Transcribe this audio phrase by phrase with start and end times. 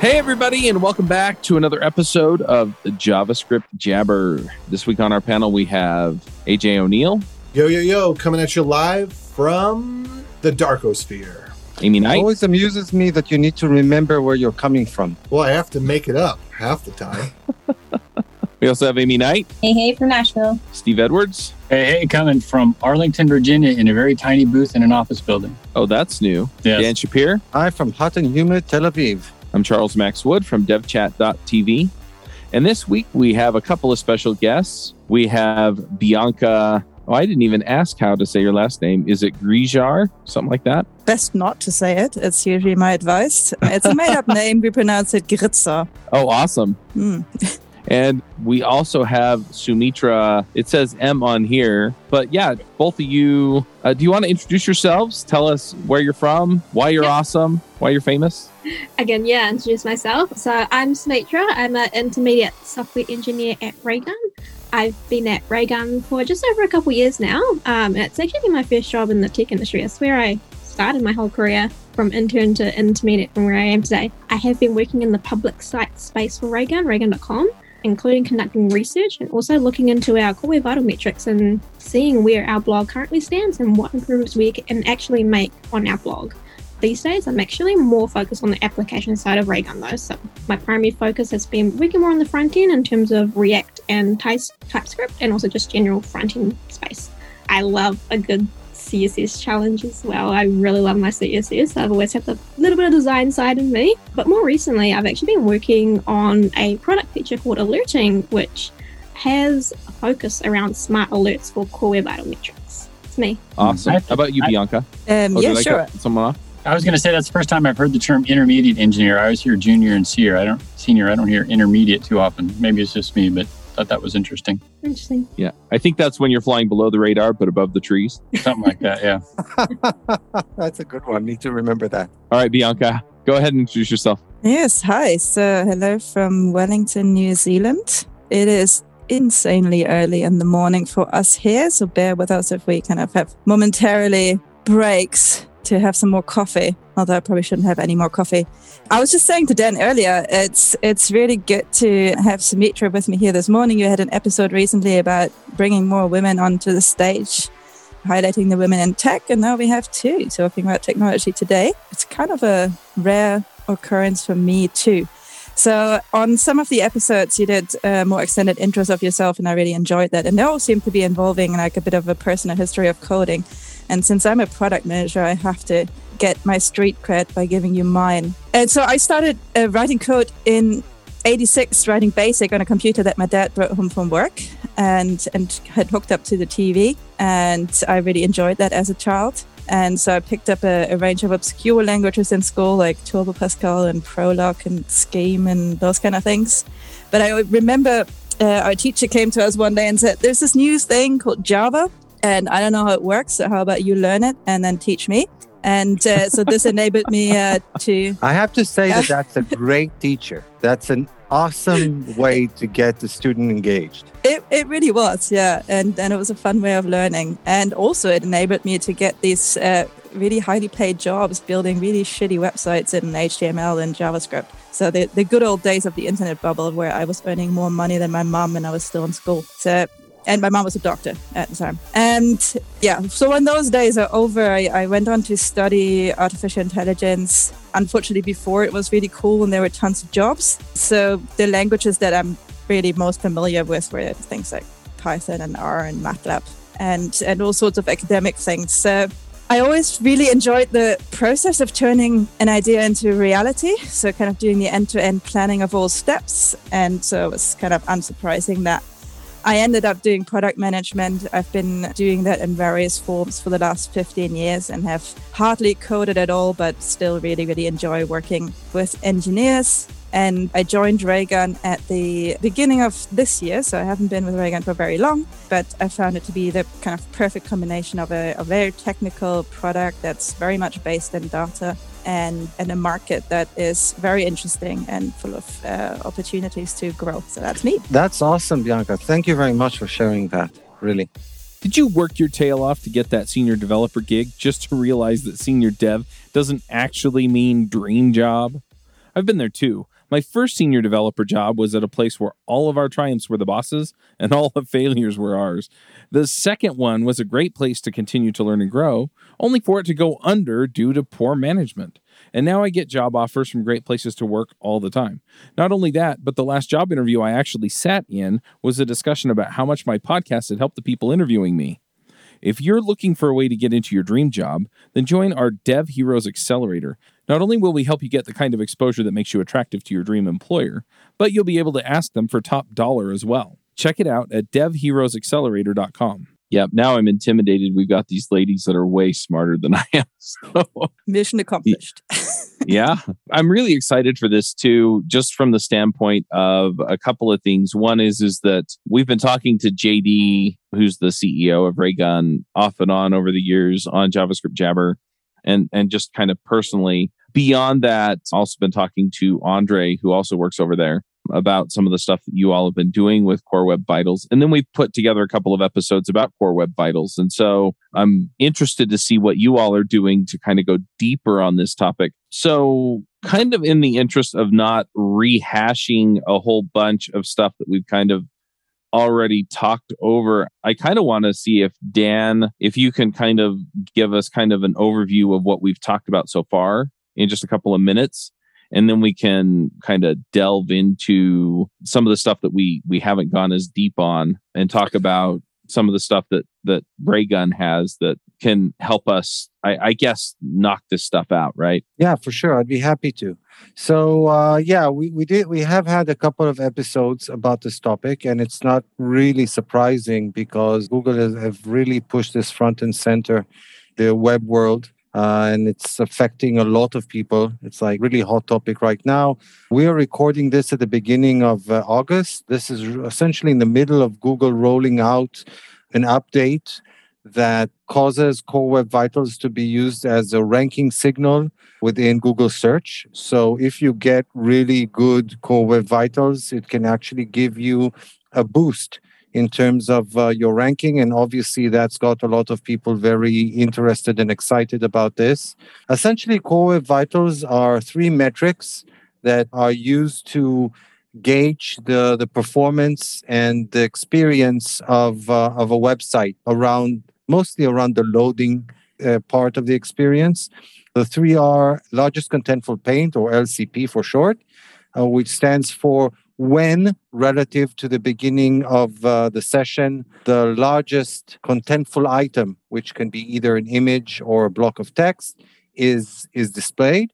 [0.00, 4.40] Hey, everybody, and welcome back to another episode of the JavaScript Jabber.
[4.68, 7.20] This week on our panel, we have AJ O'Neal,
[7.52, 11.50] Yo, yo, yo, coming at you live from the Darkosphere.
[11.82, 15.16] Aimee It always amuses me that you need to remember where you're coming from.
[15.30, 17.32] Well, I have to make it up half the time.
[18.60, 20.60] we also have Aimee Knight, Hey, hey, from Nashville.
[20.72, 21.54] Steve Edwards.
[21.70, 25.56] Hey, hey, coming from Arlington, Virginia, in a very tiny booth in an office building.
[25.74, 26.48] Oh, that's new.
[26.62, 26.82] Yes.
[26.82, 27.40] Dan Shappir.
[27.52, 29.30] Hi from hot and humid Tel Aviv.
[29.52, 31.88] I'm Charles Max Wood from devchat.tv.
[32.52, 34.94] And this week we have a couple of special guests.
[35.08, 36.84] We have Bianca.
[37.06, 39.08] Oh, I didn't even ask how to say your last name.
[39.08, 40.10] Is it Grijar?
[40.24, 40.86] Something like that?
[41.06, 42.18] best not to say it.
[42.18, 43.54] It's usually my advice.
[43.62, 44.60] It's a made up name.
[44.60, 45.88] We pronounce it Gritza.
[46.12, 46.74] Oh, awesome.
[46.92, 47.20] Hmm.
[47.90, 50.44] And we also have Sumitra.
[50.54, 51.94] It says M on here.
[52.10, 55.24] But yeah, both of you, uh, do you want to introduce yourselves?
[55.24, 57.12] Tell us where you're from, why you're Yeah.
[57.12, 58.50] awesome, why you're famous.
[58.98, 60.36] Again, yeah, introduce myself.
[60.36, 61.44] So I'm Sumitra.
[61.50, 64.14] I'm an intermediate software engineer at Raygun.
[64.72, 67.40] I've been at Raygun for just over a couple years now.
[67.66, 69.82] Um, it's actually been my first job in the tech industry.
[69.82, 73.82] It's where I started my whole career from intern to intermediate from where I am
[73.82, 74.12] today.
[74.30, 77.50] I have been working in the public site space for Raygun, raygun.com,
[77.84, 82.60] including conducting research and also looking into our core vital metrics and seeing where our
[82.60, 86.34] blog currently stands and what improvements we can actually make on our blog.
[86.80, 89.96] These days, I'm actually more focused on the application side of Raygun though.
[89.96, 93.36] So my primary focus has been working more on the front end in terms of
[93.36, 97.10] React and Ty- TypeScript and also just general front end space.
[97.48, 100.30] I love a good CSS challenge as well.
[100.30, 101.76] I really love my CSS.
[101.76, 103.96] I've always had a little bit of design side in me.
[104.14, 108.70] But more recently, I've actually been working on a product feature called Alerting, which
[109.14, 112.88] has a focus around smart alerts for core web vital metrics.
[113.02, 113.36] It's me.
[113.58, 113.94] Awesome.
[113.94, 114.84] How about you, Bianca?
[115.08, 115.86] Um, Oh, yeah, did I sure.
[115.98, 116.38] someone off?
[116.64, 119.18] I was going to say that's the first time I've heard the term intermediate engineer.
[119.18, 120.36] I always hear junior and senior.
[120.36, 121.10] I don't senior.
[121.10, 122.54] I don't hear intermediate too often.
[122.60, 123.46] Maybe it's just me, but
[123.78, 124.60] thought that was interesting.
[124.82, 125.28] Interesting.
[125.36, 125.52] Yeah.
[125.70, 128.20] I think that's when you're flying below the radar, but above the trees.
[128.34, 129.02] Something like that.
[129.02, 129.20] Yeah.
[130.56, 131.24] That's a good one.
[131.24, 132.10] Need to remember that.
[132.32, 134.20] All right, Bianca, go ahead and introduce yourself.
[134.42, 135.16] Yes, hi.
[135.16, 138.06] So, hello from Wellington, New Zealand.
[138.30, 142.66] It is insanely early in the morning for us here, so bear with us if
[142.66, 146.76] we kind of have momentarily breaks to have some more coffee.
[146.96, 148.46] Although I probably shouldn't have any more coffee.
[148.90, 153.08] I was just saying to Dan earlier, it's it's really good to have Sumitra with
[153.08, 153.78] me here this morning.
[153.78, 157.48] You had an episode recently about bringing more women onto the stage,
[158.04, 161.72] highlighting the women in tech, and now we have two talking about technology today.
[161.92, 165.06] It's kind of a rare occurrence for me too.
[165.54, 169.48] So on some of the episodes, you did uh, more extended intros of yourself, and
[169.48, 170.24] I really enjoyed that.
[170.24, 173.00] And they all seem to be involving like a bit of a personal history of
[173.00, 173.42] coding.
[173.88, 175.86] And since I'm a product manager, I have to
[176.18, 178.34] get my street cred by giving you mine.
[178.52, 180.82] And so I started uh, writing code in
[181.24, 184.42] 86, writing BASIC on a computer that my dad brought home from work
[184.76, 186.96] and, and had hooked up to the TV.
[187.18, 189.44] And I really enjoyed that as a child.
[189.68, 193.34] And so I picked up a, a range of obscure languages in school, like Turbo
[193.34, 196.64] Pascal and Prolog and Scheme and those kind of things.
[197.10, 198.06] But I remember
[198.40, 201.44] uh, our teacher came to us one day and said, There's this new thing called
[201.44, 201.90] Java,
[202.22, 203.34] and I don't know how it works.
[203.34, 205.26] So, how about you learn it and then teach me?
[205.64, 208.16] And uh, so this enabled me uh, to.
[208.22, 210.44] I have to say that that's a great teacher.
[210.60, 214.04] That's an awesome way to get the student engaged.
[214.24, 215.62] It, it really was, yeah.
[215.68, 217.38] And, and it was a fun way of learning.
[217.46, 222.02] And also, it enabled me to get these uh, really highly paid jobs building really
[222.02, 224.46] shitty websites in HTML and JavaScript.
[224.72, 227.70] So, the, the good old days of the internet bubble where I was earning more
[227.70, 229.42] money than my mom and I was still in school.
[229.42, 229.86] So,
[230.26, 231.78] and my mom was a doctor at the time.
[231.94, 232.38] And
[232.80, 237.52] yeah, so when those days are over, I, I went on to study artificial intelligence.
[237.74, 240.58] Unfortunately, before it was really cool and there were tons of jobs.
[240.74, 242.36] So the languages that I'm
[242.68, 244.64] really most familiar with were things like
[244.98, 246.42] Python and R and MATLAB
[246.78, 248.72] and, and all sorts of academic things.
[248.72, 249.08] So
[249.50, 253.78] I always really enjoyed the process of turning an idea into reality.
[253.78, 256.54] So, kind of doing the end to end planning of all steps.
[256.70, 258.82] And so it was kind of unsurprising that
[259.48, 261.26] I ended up doing product management.
[261.32, 265.74] I've been doing that in various forms for the last 15 years and have hardly
[265.74, 269.88] coded at all, but still really, really enjoy working with engineers.
[270.12, 274.34] And I joined Raygun at the beginning of this year, so I haven't been with
[274.34, 277.98] Raygun for very long, but I found it to be the kind of perfect combination
[277.98, 281.76] of a, a very technical product that's very much based in data
[282.06, 287.20] and, and a market that is very interesting and full of uh, opportunities to grow.
[287.28, 287.78] So that's me.
[287.90, 288.96] That's awesome, Bianca.
[288.96, 290.50] Thank you very much for sharing that.
[290.80, 291.10] Really.
[291.60, 295.24] Did you work your tail off to get that senior developer gig just to realize
[295.24, 298.62] that senior dev doesn't actually mean dream job?
[299.14, 299.86] I've been there too.
[300.10, 303.36] My first senior developer job was at a place where all of our triumphs were
[303.36, 305.68] the bosses and all the failures were ours.
[306.10, 309.80] The second one was a great place to continue to learn and grow, only for
[309.80, 311.98] it to go under due to poor management.
[312.32, 315.20] And now I get job offers from great places to work all the time.
[315.56, 319.30] Not only that, but the last job interview I actually sat in was a discussion
[319.30, 321.80] about how much my podcast had helped the people interviewing me.
[322.40, 324.64] If you're looking for a way to get into your dream job,
[324.94, 326.98] then join our Dev Heroes Accelerator.
[327.28, 329.84] Not only will we help you get the kind of exposure that makes you attractive
[329.84, 330.84] to your dream employer,
[331.18, 333.58] but you'll be able to ask them for top dollar as well.
[333.76, 336.28] Check it out at devheroesaccelerator.com.
[336.50, 337.72] Yep, now I'm intimidated.
[337.76, 340.04] We've got these ladies that are way smarter than I am.
[340.18, 340.64] So,
[341.06, 342.02] Mission accomplished.
[342.66, 342.96] yeah,
[343.32, 347.74] I'm really excited for this too, just from the standpoint of a couple of things.
[347.74, 352.80] One is is that we've been talking to JD, who's the CEO of Raygun, off
[352.80, 354.98] and on over the years on JavaScript Jabber,
[355.44, 357.10] and and just kind of personally.
[357.34, 361.02] Beyond that, also been talking to Andre, who also works over there,
[361.32, 364.26] about some of the stuff that you all have been doing with Core Web Vitals.
[364.30, 367.16] And then we've put together a couple of episodes about Core Web Vitals.
[367.18, 370.78] And so I'm interested to see what you all are doing to kind of go
[370.98, 372.12] deeper on this topic.
[372.30, 377.68] So, kind of in the interest of not rehashing a whole bunch of stuff that
[377.68, 378.24] we've kind of
[378.92, 380.48] already talked over.
[380.64, 383.58] I kind of want to see if Dan, if you can kind of
[383.94, 387.44] give us kind of an overview of what we've talked about so far in just
[387.44, 388.32] a couple of minutes
[388.72, 393.00] and then we can kind of delve into some of the stuff that we we
[393.00, 397.50] haven't gone as deep on and talk about some of the stuff that that Raygun
[397.52, 401.84] has that can help us I, I, guess knock this stuff out right?
[401.98, 402.58] Yeah for sure.
[402.58, 403.36] I'd be happy to.
[403.74, 407.80] So uh, yeah we, we did we have had a couple of episodes about this
[407.80, 412.94] topic and it's not really surprising because google has have really pushed this front and
[412.94, 413.44] center
[413.96, 417.52] the web world uh, and it's affecting a lot of people.
[417.62, 419.38] It's like really hot topic right now.
[419.70, 422.44] We are recording this at the beginning of uh, August.
[422.48, 425.44] This is essentially in the middle of Google rolling out
[425.94, 426.80] an update
[427.24, 431.50] that causes Core Web Vitals to be used as a ranking signal
[431.82, 433.06] within Google search.
[433.12, 437.92] So if you get really good Core Web Vitals, it can actually give you
[438.32, 439.00] a boost
[439.32, 441.00] in terms of uh, your ranking.
[441.00, 445.56] And obviously, that's got a lot of people very interested and excited about this.
[445.90, 448.84] Essentially, Core Web Vitals are three metrics
[449.22, 450.72] that are used to
[451.22, 457.94] gauge the, the performance and the experience of, uh, of a website around mostly around
[457.94, 458.68] the loading
[459.04, 460.48] uh, part of the experience.
[460.94, 464.38] The three are largest contentful paint or LCP for short,
[464.96, 471.36] uh, which stands for when relative to the beginning of uh, the session the largest
[471.42, 475.40] contentful item which can be either an image or a block of text
[475.74, 477.12] is is displayed.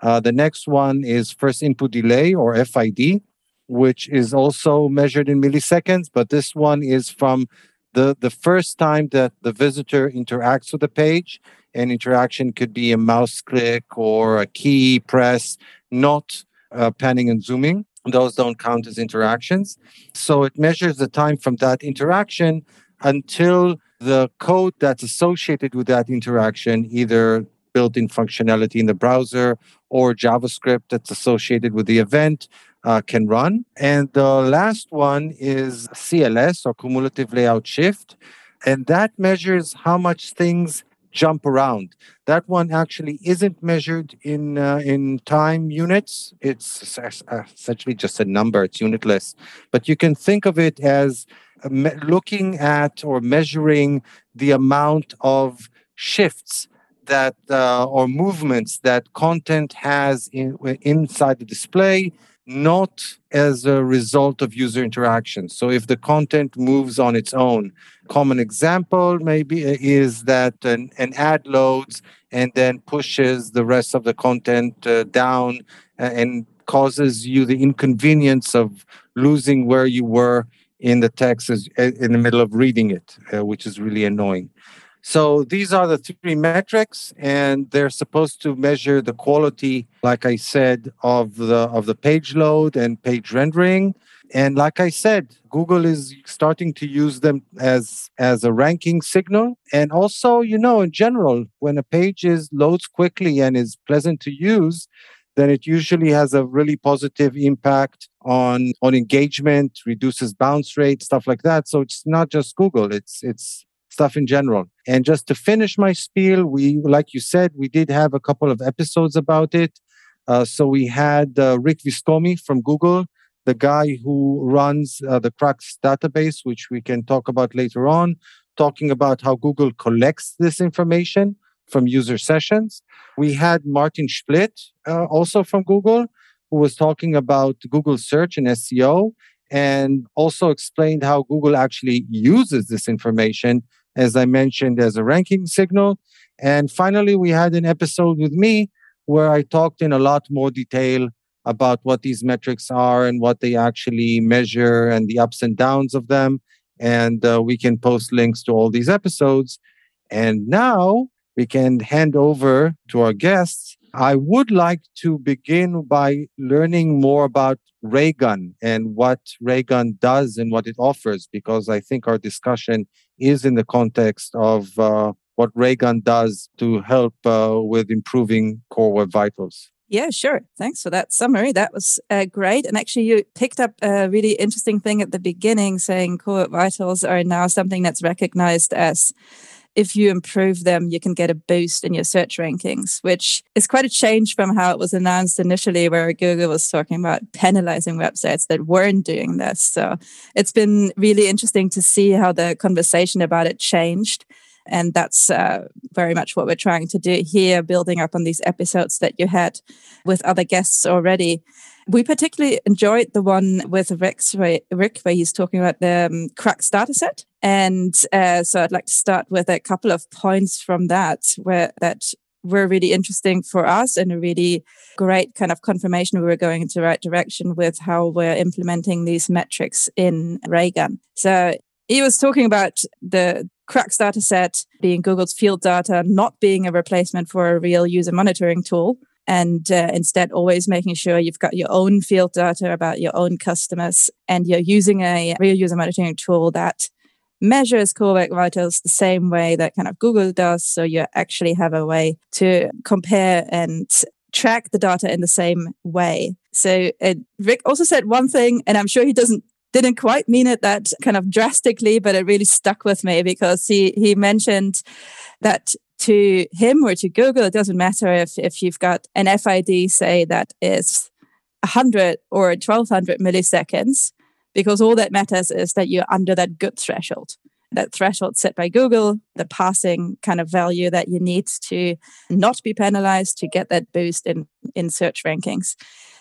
[0.00, 3.22] Uh, the next one is first input delay or fid
[3.68, 7.46] which is also measured in milliseconds but this one is from
[7.94, 11.40] the the first time that the visitor interacts with the page.
[11.74, 15.58] And interaction could be a mouse click or a key press
[15.90, 19.78] not uh, panning and zooming those don't count as interactions.
[20.14, 22.64] So it measures the time from that interaction
[23.02, 29.58] until the code that's associated with that interaction, either built in functionality in the browser
[29.88, 32.48] or JavaScript that's associated with the event,
[32.84, 33.64] uh, can run.
[33.76, 38.16] And the last one is CLS or cumulative layout shift.
[38.64, 41.94] And that measures how much things jump around.
[42.26, 46.34] That one actually isn't measured in uh, in time units.
[46.40, 48.64] It's essentially just a number.
[48.64, 49.34] It's unitless,
[49.70, 51.26] but you can think of it as
[51.64, 51.68] uh,
[52.02, 54.02] looking at or measuring
[54.34, 56.68] the amount of shifts
[57.06, 62.12] that uh, or movements that content has in, inside the display
[62.48, 65.50] not as a result of user interaction.
[65.50, 67.72] So if the content moves on its own,
[68.08, 72.00] common example maybe is that an, an ad loads
[72.32, 75.60] and then pushes the rest of the content uh, down
[75.98, 80.46] and causes you the inconvenience of losing where you were
[80.80, 84.48] in the text as, in the middle of reading it, uh, which is really annoying.
[85.14, 90.36] So these are the three metrics, and they're supposed to measure the quality, like I
[90.36, 93.94] said, of the of the page load and page rendering.
[94.34, 99.56] And like I said, Google is starting to use them as as a ranking signal.
[99.72, 104.20] And also, you know, in general, when a page is loads quickly and is pleasant
[104.26, 104.88] to use,
[105.36, 111.26] then it usually has a really positive impact on on engagement, reduces bounce rate, stuff
[111.26, 111.66] like that.
[111.66, 114.64] So it's not just Google; it's it's stuff in general.
[114.86, 118.50] And just to finish my spiel, we, like you said, we did have a couple
[118.50, 119.78] of episodes about it.
[120.26, 123.06] Uh, so we had uh, Rick Viscomi from Google,
[123.46, 128.16] the guy who runs uh, the Crux database, which we can talk about later on,
[128.56, 131.36] talking about how Google collects this information
[131.70, 132.82] from user sessions.
[133.16, 134.52] We had Martin Splitt,
[134.86, 136.06] uh, also from Google,
[136.50, 139.12] who was talking about Google search and SEO
[139.50, 143.62] and also explained how Google actually uses this information,
[143.98, 145.98] as I mentioned, as a ranking signal.
[146.40, 148.70] And finally, we had an episode with me
[149.06, 151.08] where I talked in a lot more detail
[151.44, 155.94] about what these metrics are and what they actually measure and the ups and downs
[155.94, 156.40] of them.
[156.78, 159.58] And uh, we can post links to all these episodes.
[160.10, 163.76] And now we can hand over to our guests.
[163.94, 170.52] I would like to begin by learning more about Raygun and what Raygun does and
[170.52, 172.86] what it offers, because I think our discussion
[173.18, 178.92] is in the context of uh, what Raygun does to help uh, with improving Core
[178.92, 179.70] Web Vitals.
[179.90, 180.42] Yeah, sure.
[180.58, 181.50] Thanks for that summary.
[181.52, 182.66] That was uh, great.
[182.66, 186.50] And actually, you picked up a really interesting thing at the beginning, saying Core Web
[186.50, 189.12] Vitals are now something that's recognized as
[189.78, 193.68] if you improve them, you can get a boost in your search rankings, which is
[193.68, 197.96] quite a change from how it was announced initially, where Google was talking about penalizing
[197.96, 199.60] websites that weren't doing this.
[199.60, 199.96] So
[200.34, 204.24] it's been really interesting to see how the conversation about it changed.
[204.66, 208.40] And that's uh, very much what we're trying to do here, building up on these
[208.44, 209.60] episodes that you had
[210.04, 211.40] with other guests already.
[211.86, 214.22] We particularly enjoyed the one with Rick,
[215.04, 217.26] where he's talking about the um, Crux dataset.
[217.42, 221.72] And uh, so I'd like to start with a couple of points from that, where
[221.80, 222.02] that
[222.42, 224.64] were really interesting for us and a really
[224.96, 229.04] great kind of confirmation we were going into the right direction with how we're implementing
[229.04, 230.98] these metrics in Raygun.
[231.14, 231.56] So
[231.88, 237.28] he was talking about the Crux dataset being Google's field data, not being a replacement
[237.28, 241.70] for a real user monitoring tool and uh, instead always making sure you've got your
[241.70, 246.50] own field data about your own customers and you're using a real user monitoring tool
[246.50, 246.88] that
[247.40, 250.64] measures web vitals the same way that kind of Google does.
[250.64, 253.88] So you actually have a way to compare and
[254.32, 256.36] track the data in the same way.
[256.52, 260.46] So uh, Rick also said one thing, and I'm sure he doesn't didn't quite mean
[260.46, 264.82] it that kind of drastically, but it really stuck with me because he he mentioned
[265.40, 269.90] that to him or to Google, it doesn't matter if, if you've got an FID,
[269.90, 271.10] say, that is
[271.64, 274.12] 100 or 1200 milliseconds,
[274.58, 277.36] because all that matters is that you're under that good threshold.
[277.70, 281.94] That threshold set by Google, the passing kind of value that you need to
[282.28, 285.76] not be penalized to get that boost in, in search rankings.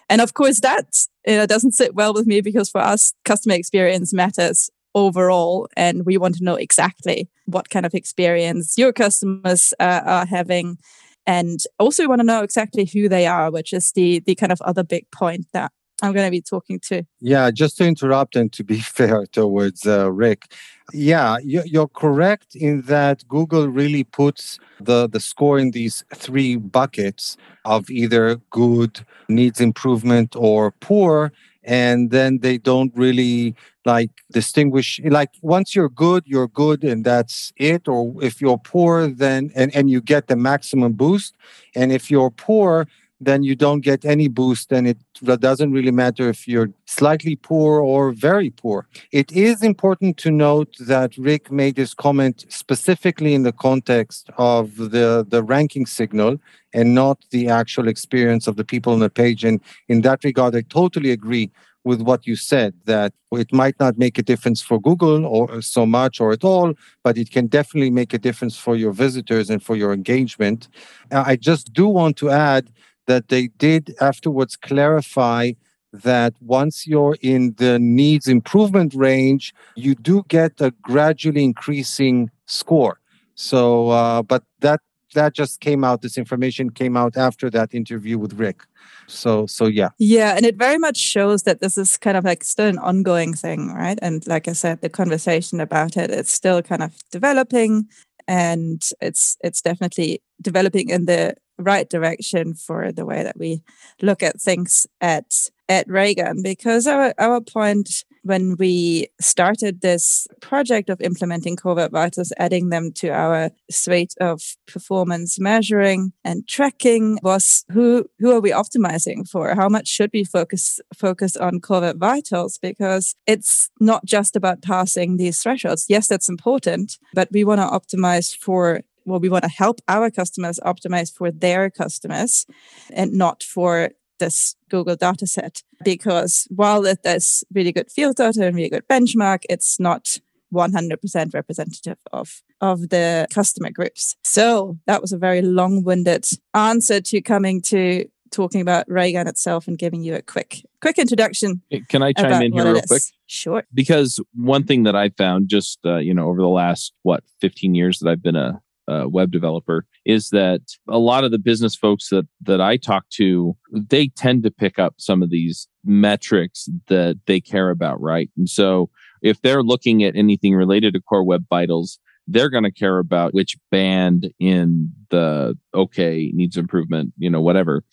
[0.08, 0.86] And of course, that
[1.26, 6.06] you know, doesn't sit well with me because for us, customer experience matters overall and
[6.06, 10.78] we want to know exactly what kind of experience your customers uh, are having
[11.26, 14.52] and also we want to know exactly who they are which is the the kind
[14.52, 18.36] of other big point that i'm going to be talking to yeah just to interrupt
[18.36, 20.46] and to be fair towards uh, rick.
[20.94, 27.36] Yeah you're correct in that google really puts the the score in these three buckets
[27.66, 31.34] of either good needs improvement or poor
[31.68, 33.54] and then they don't really
[33.86, 39.08] like distinguish like once you're good you're good and that's it or if you're poor
[39.08, 41.36] then and, and you get the maximum boost
[41.76, 42.88] and if you're poor
[43.20, 44.98] then you don't get any boost and it
[45.40, 50.76] doesn't really matter if you're slightly poor or very poor it is important to note
[50.80, 56.38] that rick made this comment specifically in the context of the the ranking signal
[56.74, 60.56] and not the actual experience of the people on the page and in that regard
[60.56, 61.50] i totally agree
[61.88, 65.62] with what you said that it might not make a difference for Google or uh,
[65.62, 69.50] so much or at all, but it can definitely make a difference for your visitors
[69.50, 70.68] and for your engagement.
[71.12, 72.70] Uh, I just do want to add
[73.08, 75.54] that they did afterwards clarify
[75.94, 83.00] that once you're in the needs improvement range, you do get a gradually increasing score.
[83.36, 84.82] So, uh, but that
[85.14, 86.02] that just came out.
[86.02, 88.64] This information came out after that interview with Rick.
[89.08, 89.90] So, so yeah.
[89.98, 90.36] Yeah.
[90.36, 93.74] And it very much shows that this is kind of like still an ongoing thing,
[93.74, 93.98] right?
[94.02, 97.88] And like I said, the conversation about it, it's still kind of developing
[98.28, 103.64] and it's, it's definitely developing in the right direction for the way that we
[104.02, 105.34] look at things at,
[105.70, 111.92] at Raygun because our, our point when we started this project of implementing Core Web
[111.92, 118.42] Vitals, adding them to our suite of performance measuring and tracking was who who are
[118.42, 119.56] we optimizing for?
[119.56, 122.58] How much should we focus focus on Core Web Vitals?
[122.62, 125.86] Because it's not just about passing these thresholds.
[125.88, 130.12] Yes, that's important, but we want to optimize for well, we want to help our
[130.12, 132.46] customers optimize for their customers
[132.92, 135.64] and not for this Google data set.
[135.84, 140.20] Because while it is really good field data and really good benchmark, it's not
[140.54, 144.16] 100% representative of of the customer groups.
[144.24, 149.78] So that was a very long-winded answer to coming to talking about Raygun itself and
[149.78, 151.62] giving you a quick quick introduction.
[151.90, 153.04] Can I chime in here real quick?
[153.28, 153.64] Sure.
[153.74, 157.76] Because one thing that I found just uh, you know over the last what 15
[157.76, 161.76] years that I've been a, a web developer is that a lot of the business
[161.76, 166.70] folks that that I talk to they tend to pick up some of these metrics
[166.88, 168.30] that they care about, right?
[168.38, 168.90] And so
[169.22, 173.34] if they're looking at anything related to core web vitals, they're going to care about
[173.34, 177.84] which band in the okay needs improvement, you know, whatever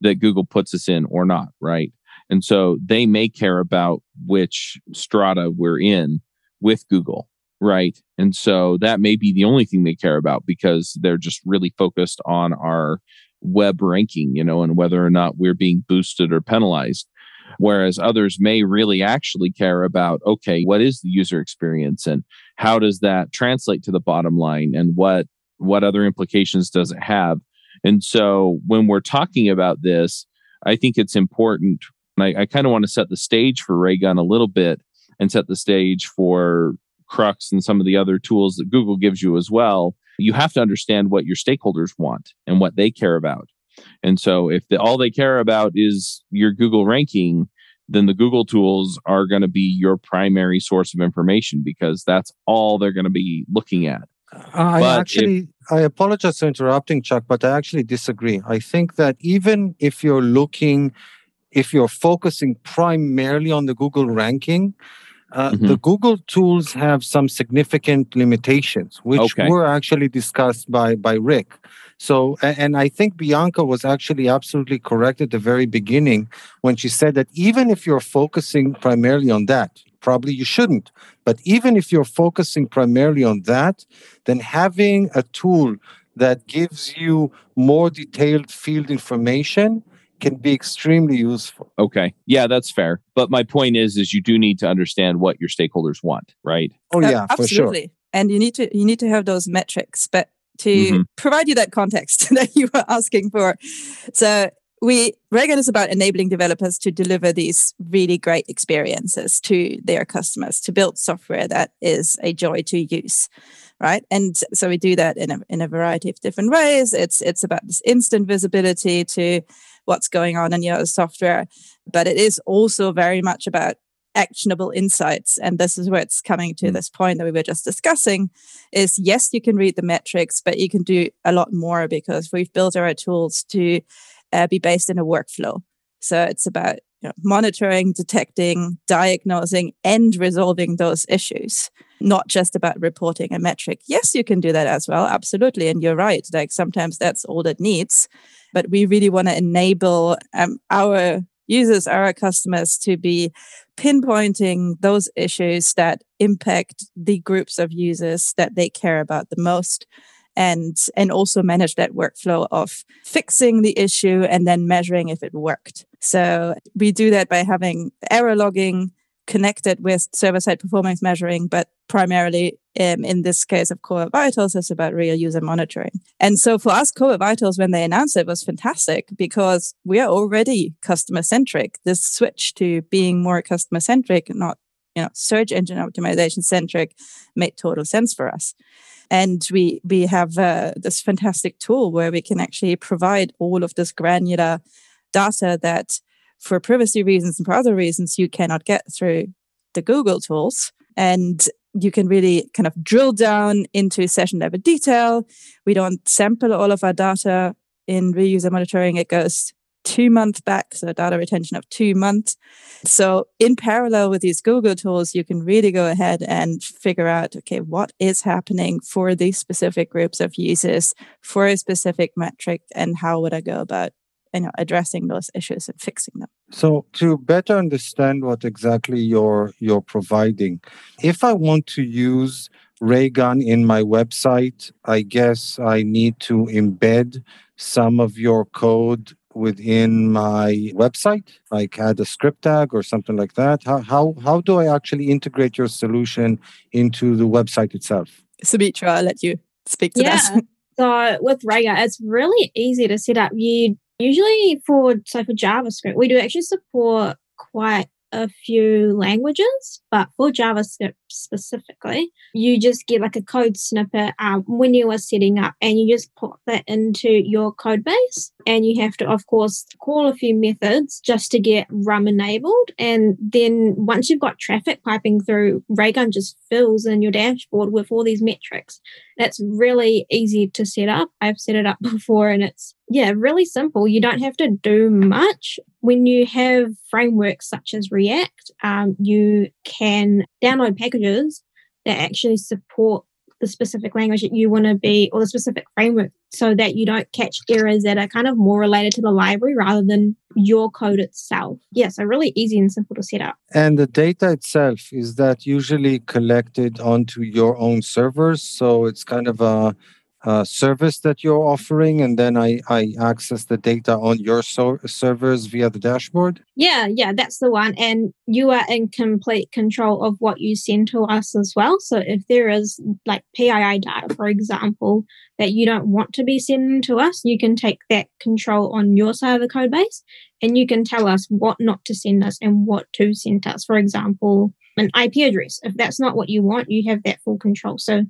[0.00, 1.92] that Google puts us in or not, right?
[2.30, 6.20] And so they may care about which strata we're in
[6.60, 7.28] with Google,
[7.60, 7.98] right?
[8.18, 11.74] And so that may be the only thing they care about because they're just really
[11.76, 13.00] focused on our
[13.40, 17.06] web ranking, you know, and whether or not we're being boosted or penalized.
[17.58, 22.24] Whereas others may really actually care about, okay, what is the user experience and
[22.56, 25.26] how does that translate to the bottom line and what,
[25.58, 27.38] what other implications does it have?
[27.82, 30.26] And so when we're talking about this,
[30.64, 31.84] I think it's important.
[32.18, 34.80] I, I kind of want to set the stage for Raygun a little bit
[35.18, 36.74] and set the stage for
[37.10, 39.94] Crux and some of the other tools that Google gives you as well.
[40.18, 43.48] You have to understand what your stakeholders want and what they care about.
[44.02, 47.48] And so if the, all they care about is your Google ranking,
[47.88, 52.32] then the Google tools are going to be your primary source of information because that's
[52.46, 54.02] all they're going to be looking at.
[54.54, 58.40] I But actually, if- I apologize for interrupting, Chuck, but I actually disagree.
[58.46, 60.92] I think that even if you're looking,
[61.50, 64.74] if you're focusing primarily on the Google ranking,
[65.32, 65.68] uh, Mhm.
[65.68, 69.48] the Google tools have some significant limitations, which Okay.
[69.48, 71.48] were actually discussed by by Rick.
[71.98, 76.28] So, and I think Bianca was actually absolutely correct at the very beginning
[76.62, 80.90] when she said that even if you're focusing primarily on that, probably you shouldn't.
[81.26, 83.84] But even if you're focusing primarily on that,
[84.24, 85.76] then having a tool
[86.16, 89.82] that gives you more detailed field information
[90.20, 91.72] can be extremely useful.
[91.78, 92.14] Okay.
[92.26, 93.00] Yeah, that's fair.
[93.14, 96.72] But my point is is you do need to understand what your stakeholders want, right?
[96.92, 97.64] Oh Uh, yeah, for sure.
[97.64, 97.90] absolutely.
[98.12, 100.28] And you need to you need to have those metrics, but
[100.58, 101.04] to Mhm.
[101.16, 103.56] provide you that context that you were asking for.
[104.12, 104.50] So
[104.82, 110.60] we Raygun is about enabling developers to deliver these really great experiences to their customers,
[110.62, 113.28] to build software that is a joy to use.
[113.78, 114.04] Right.
[114.10, 116.92] And so we do that in a in a variety of different ways.
[116.92, 119.40] It's it's about this instant visibility to
[119.84, 121.46] what's going on in your software.
[121.90, 123.76] But it is also very much about
[124.14, 125.38] actionable insights.
[125.38, 126.72] And this is where it's coming to Mm.
[126.72, 128.30] this point that we were just discussing
[128.72, 132.30] is yes, you can read the metrics, but you can do a lot more because
[132.32, 133.80] we've built our tools to
[134.32, 135.62] uh, be based in a workflow.
[136.00, 142.80] So it's about you know, monitoring, detecting, diagnosing, and resolving those issues, not just about
[142.80, 143.80] reporting a metric.
[143.86, 145.68] Yes, you can do that as well, absolutely.
[145.68, 146.26] And you're right.
[146.32, 148.08] Like sometimes that's all it needs.
[148.52, 153.32] But we really want to enable um, our users, our customers to be
[153.76, 159.86] pinpointing those issues that impact the groups of users that they care about the most
[160.36, 165.34] and and also manage that workflow of fixing the issue and then measuring if it
[165.34, 165.86] worked.
[166.00, 168.92] So we do that by having error logging
[169.26, 174.70] connected with server-side performance measuring but primarily um, in this case of core vitals it's
[174.70, 176.00] about real user monitoring.
[176.18, 180.08] And so for us core vitals when they announced it was fantastic because we are
[180.08, 184.58] already customer centric this switch to being more customer centric not
[184.94, 186.96] you know search engine optimization centric
[187.36, 188.54] made total sense for us.
[189.10, 193.74] And we we have uh, this fantastic tool where we can actually provide all of
[193.74, 194.60] this granular
[195.12, 196.00] data that
[196.38, 199.26] for privacy reasons and for other reasons you cannot get through
[199.74, 200.72] the google tools.
[200.96, 205.26] And you can really kind of drill down into session level detail.
[205.64, 207.54] We don't sample all of our data
[207.86, 208.96] in real user monitoring.
[208.96, 209.52] It goes
[209.84, 212.36] two months back so data retention of two months.
[212.84, 217.34] So in parallel with these Google tools, you can really go ahead and figure out,
[217.36, 222.98] okay, what is happening for these specific groups of users for a specific metric and
[222.98, 223.92] how would I go about
[224.34, 226.28] you know addressing those issues and fixing them.
[226.50, 230.60] So to better understand what exactly you're you're providing,
[231.02, 237.22] if I want to use Raygun in my website, I guess I need to embed
[237.56, 243.34] some of your code within my website, like add a script tag or something like
[243.34, 243.62] that.
[243.64, 246.38] How how how do I actually integrate your solution
[246.72, 248.22] into the website itself?
[248.42, 250.16] Sumitra, I'll let you speak to Yeah.
[250.16, 250.44] that.
[250.78, 253.32] So with Raygun, it's really easy to set up.
[253.34, 260.08] You usually for so for JavaScript, we do actually support quite a few languages, but
[260.16, 265.38] for JavaScript specifically, you just get like a code snippet um, when you are setting
[265.38, 268.32] up and you just put that into your code base.
[268.46, 272.70] And you have to, of course, call a few methods just to get rum enabled.
[272.78, 277.92] And then once you've got traffic piping through, Raygun just fills in your dashboard with
[277.92, 278.80] all these metrics.
[279.18, 281.10] That's really easy to set up.
[281.20, 283.86] I've set it up before and it's, yeah, really simple.
[283.86, 285.60] You don't have to do much.
[285.78, 291.44] When you have frameworks such as React, um, you can download packages
[291.86, 293.04] that actually support
[293.40, 296.84] the specific language that you want to be or the specific framework so that you
[296.84, 300.70] don't catch errors that are kind of more related to the library rather than your
[300.70, 301.58] code itself.
[301.72, 303.36] Yeah, so really easy and simple to set up.
[303.54, 308.42] And the data itself, is that usually collected onto your own servers?
[308.42, 309.74] So it's kind of a
[310.24, 314.78] uh, service that you're offering, and then I, I access the data on your so-
[314.86, 316.42] servers via the dashboard?
[316.56, 317.74] Yeah, yeah, that's the one.
[317.78, 321.78] And you are in complete control of what you send to us as well.
[321.80, 325.04] So if there is like PII data, for example,
[325.38, 328.96] that you don't want to be sending to us, you can take that control on
[328.96, 330.02] your side of the code base
[330.42, 333.64] and you can tell us what not to send us and what to send us.
[333.64, 335.60] For example, an IP address.
[335.62, 337.78] If that's not what you want, you have that full control.
[337.78, 338.02] So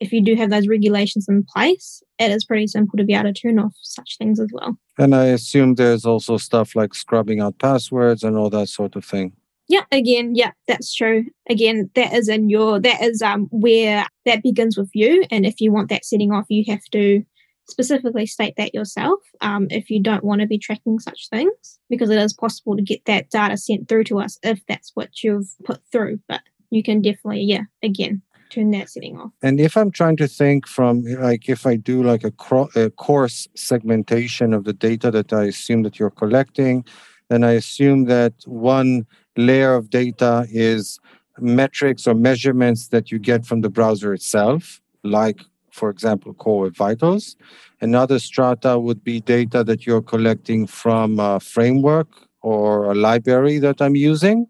[0.00, 3.32] if you do have those regulations in place, it is pretty simple to be able
[3.32, 4.76] to turn off such things as well.
[4.98, 9.04] And I assume there's also stuff like scrubbing out passwords and all that sort of
[9.04, 9.32] thing.
[9.68, 11.26] Yeah, again, yeah, that's true.
[11.48, 15.24] Again, that is in your that is um where that begins with you.
[15.30, 17.22] And if you want that setting off, you have to
[17.68, 22.10] specifically state that yourself um, if you don't want to be tracking such things, because
[22.10, 25.54] it is possible to get that data sent through to us if that's what you've
[25.64, 26.18] put through.
[26.28, 29.32] But you can definitely, yeah, again, turn that setting off.
[29.42, 32.90] And if I'm trying to think from like if I do like a, cro- a
[32.90, 36.84] coarse segmentation of the data that I assume that you're collecting,
[37.28, 40.98] then I assume that one layer of data is
[41.38, 46.76] metrics or measurements that you get from the browser itself, like for example, Core Web
[46.76, 47.36] Vitals.
[47.80, 52.08] Another strata would be data that you're collecting from a framework
[52.42, 54.46] or a library that I'm using.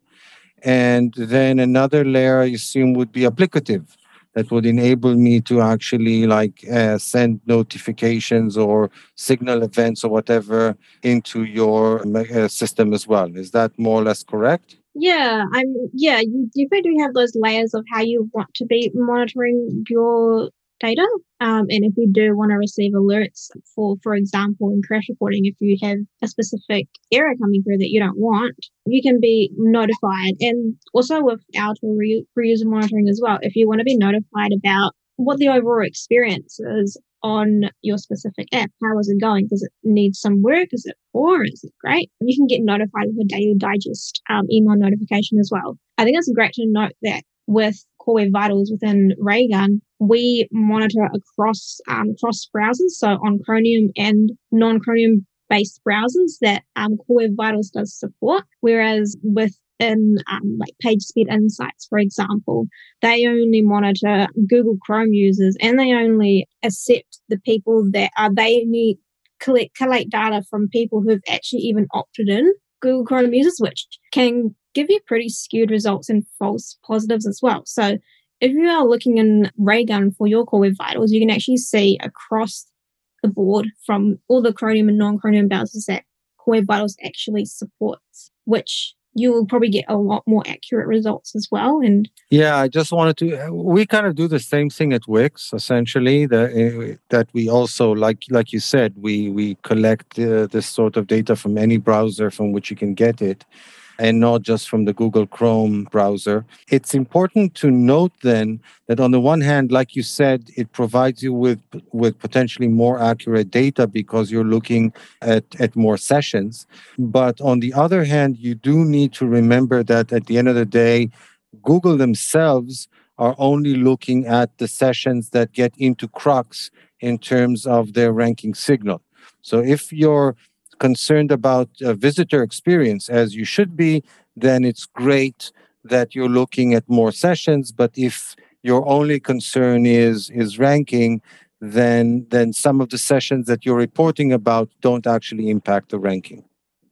[0.62, 3.96] And then another layer, I assume, would be applicative
[4.35, 10.77] that would enable me to actually like uh, send notifications or signal events or whatever
[11.03, 13.35] into your uh, system as well.
[13.37, 14.77] Is that more or less correct?
[14.94, 15.75] Yeah, I'm.
[15.92, 21.07] Yeah, you definitely have those layers of how you want to be monitoring your data.
[21.40, 25.45] Um, and if you do want to receive alerts for, for example, in crash reporting,
[25.45, 29.51] if you have a specific error coming through that you don't want, you can be
[29.57, 30.35] notified.
[30.40, 33.97] And also with our tool re- user monitoring as well, if you want to be
[33.97, 38.71] notified about what the overall experience is on your specific app.
[38.83, 39.47] How is it going?
[39.49, 40.69] Does it need some work?
[40.73, 41.45] Is it poor?
[41.45, 42.11] Is it great?
[42.21, 45.77] You can get notified with a daily digest um, email notification as well.
[45.99, 51.79] I think it's great to note that with Web Vitals within Raygun, we monitor across
[51.88, 57.70] um, cross browsers, so on Chromium and non-Chromium based browsers that um, Core Web Vitals
[57.70, 58.44] does support.
[58.61, 62.66] Whereas within um, like PageSpeed Insights, for example,
[63.03, 68.64] they only monitor Google Chrome users and they only accept the people that are they
[68.64, 68.99] need
[69.40, 74.55] collect collect data from people who've actually even opted in Google Chrome users, which can
[74.74, 77.62] give you pretty skewed results and false positives as well.
[77.66, 77.98] So
[78.40, 81.98] if you are looking in Raygun for your core web vitals, you can actually see
[82.02, 82.66] across
[83.22, 86.04] the board from all the Chromium and non-Chromium browsers that
[86.38, 91.35] core web vitals actually supports, which you will probably get a lot more accurate results
[91.35, 91.80] as well.
[91.80, 93.52] And yeah, I just wanted to.
[93.52, 96.26] We kind of do the same thing at Wix, essentially.
[96.26, 100.96] That uh, that we also like, like you said, we we collect uh, this sort
[100.96, 103.44] of data from any browser from which you can get it
[104.01, 106.47] and not just from the Google Chrome browser.
[106.71, 111.23] It's important to note then that on the one hand, like you said, it provides
[111.23, 111.61] you with,
[111.93, 116.67] with potentially more accurate data because you're looking at, at more sessions.
[116.99, 120.55] But on the other hand, you do need to remember that at the end of
[120.55, 121.11] the day,
[121.63, 127.93] Google themselves are only looking at the sessions that get into Crux in terms of
[127.93, 129.03] their ranking signal.
[129.43, 130.37] So if you're
[130.81, 134.03] concerned about a visitor experience as you should be,
[134.35, 135.53] then it's great
[135.85, 137.71] that you're looking at more sessions.
[137.71, 141.23] But if your only concern is is ranking,
[141.61, 146.45] then then some of the sessions that you're reporting about don't actually impact the ranking.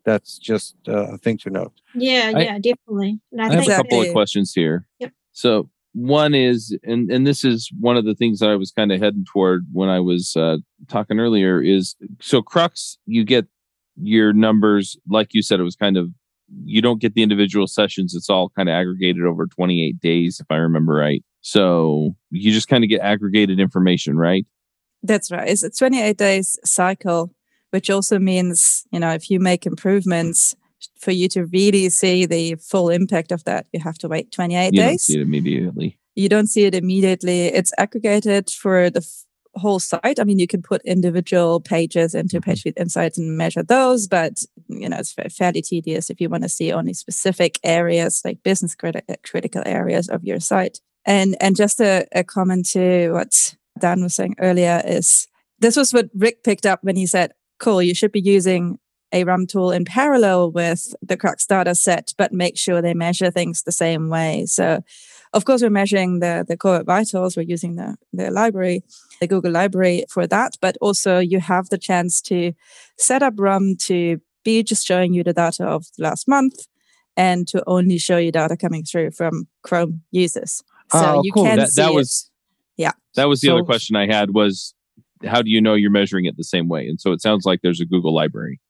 [0.05, 1.72] That's just uh, a thing to note.
[1.94, 3.20] Yeah, I, yeah, definitely.
[3.38, 4.87] I, I have a couple of questions here.
[5.01, 5.12] Yep.
[5.33, 8.92] So one is, and and this is one of the things that I was kind
[8.92, 11.61] of heading toward when I was uh, talking earlier.
[11.61, 13.46] Is so Crux, you get
[14.00, 15.61] your numbers like you said.
[15.61, 16.08] It was kind of
[16.64, 18.14] you don't get the individual sessions.
[18.14, 21.22] It's all kind of aggregated over 28 days, if I remember right.
[21.40, 24.46] So you just kind of get aggregated information, right?
[25.02, 25.48] That's right.
[25.48, 27.32] It's a 28 days cycle,
[27.70, 30.54] which also means, you know, if you make improvements
[30.98, 34.66] for you to really see the full impact of that, you have to wait 28
[34.66, 34.88] you days.
[34.88, 35.98] Don't see it immediately.
[36.14, 37.46] You don't see it immediately.
[37.46, 39.06] It's aggregated for the
[39.59, 40.18] whole site.
[40.18, 42.51] I mean, you can put individual pages into Mm-hmm.
[42.51, 46.49] PageSpeed Insights and measure those, but you know, it's fairly tedious if you want to
[46.49, 50.81] see only specific areas, like business criti- critical areas of your site.
[51.05, 55.27] And and just a, a comment to what Dan was saying earlier is
[55.59, 58.79] this was what Rick picked up when he said, "Cool, you should be using."
[59.11, 63.31] A RUM tool in parallel with the Crux data set, but make sure they measure
[63.31, 64.44] things the same way.
[64.44, 64.85] So,
[65.32, 67.36] of course, we're measuring the the core vitals.
[67.36, 68.82] We're using the the library,
[69.20, 70.56] the Google library for that.
[70.60, 72.52] But also, you have the chance to
[72.98, 76.66] set up RUM to be just showing you the data of the last month,
[77.16, 80.62] and to only show you data coming through from Chrome users.
[80.92, 81.44] So Oh, you cool.
[81.44, 81.94] can That- see that it.
[81.94, 82.30] was-
[83.14, 84.74] That was the So- other question I had was
[85.26, 86.86] how do you know you're measuring it the same way?
[86.86, 88.60] And so it sounds like there's a Google library.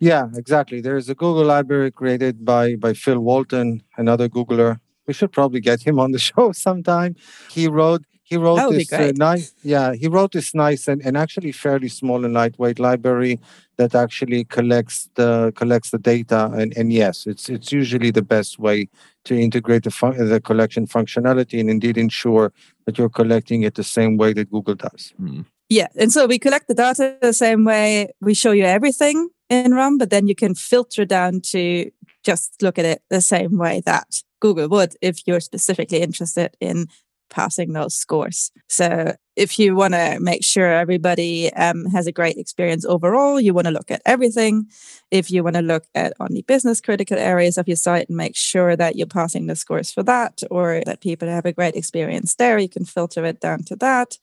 [0.00, 0.80] Yeah, exactly.
[0.80, 4.80] There's a Google library created by by Phil Walton, another Googler.
[5.08, 7.16] We should probably get him on the show sometime.
[7.50, 10.86] He wrote he wrote That would be this uh, nice yeah he wrote this nice
[10.86, 13.40] and, and actually fairly small and lightweight library
[13.78, 18.58] that actually collects the collects the data and, and yes it's it's usually the best
[18.58, 18.86] way
[19.28, 22.52] to integrate the fun- the collection functionality and indeed ensure
[22.86, 25.12] that you're collecting it the same way that Google does.
[25.18, 25.42] Hmm.
[25.68, 28.08] Yeah, and so we collect the data the same way.
[28.22, 31.90] We show you everything in RUM, but then you can filter down to
[32.24, 36.86] just look at it the same way that Google would if you're specifically interested in
[37.30, 38.50] passing those scores.
[38.68, 43.54] So if you want to make sure everybody um, has a great experience overall, you
[43.54, 44.66] want to look at everything.
[45.10, 48.34] If you want to look at only business critical areas of your site and make
[48.34, 52.34] sure that you're passing the scores for that, or that people have a great experience
[52.34, 54.18] there, you can filter it down to that.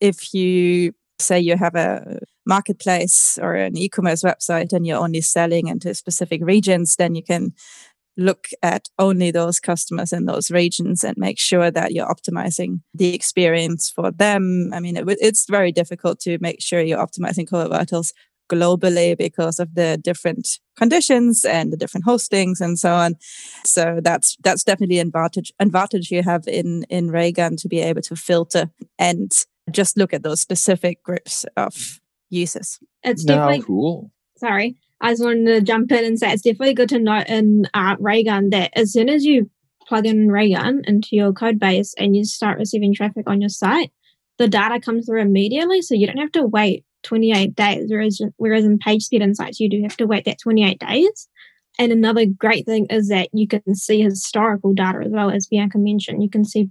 [0.00, 5.68] If you say you have a marketplace or an e-commerce website and you're only selling
[5.68, 7.52] into specific regions, then you can
[8.18, 13.14] look at only those customers in those regions and make sure that you're optimizing the
[13.14, 14.70] experience for them.
[14.74, 18.12] I mean, it, it's very difficult to make sure you're optimizing core vitals
[18.50, 23.14] globally because of the different conditions and the different hostings and so on.
[23.64, 28.02] So that's that's definitely an advantage advantage you have in in Raygun to be able
[28.02, 29.30] to filter and
[29.70, 32.00] just look at those specific groups of
[32.30, 32.78] users.
[33.04, 34.10] It's Now- definitely Cool.
[34.38, 34.76] sorry.
[35.00, 37.96] I just wanted to jump in and say it's definitely good to note in uh,
[38.00, 39.50] Raygun that as soon as you
[39.86, 43.92] plug in Raygun into your code base and you start receiving traffic on your site,
[44.38, 45.82] the data comes through immediately.
[45.82, 47.86] So you don't have to wait 28 days.
[47.88, 51.28] Whereas, whereas in PageSpeed Insights, you do have to wait that 28 days.
[51.78, 55.78] And another great thing is that you can see historical data as well, as Bianca
[55.78, 56.22] mentioned.
[56.22, 56.70] You can see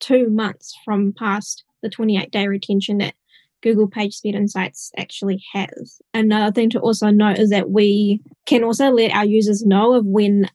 [0.00, 3.14] two months from past the 28 day retention that
[3.64, 6.02] Google PageSpeed Insights actually has.
[6.12, 10.04] Another thing to also note is that we can also let our users know of
[10.04, 10.50] when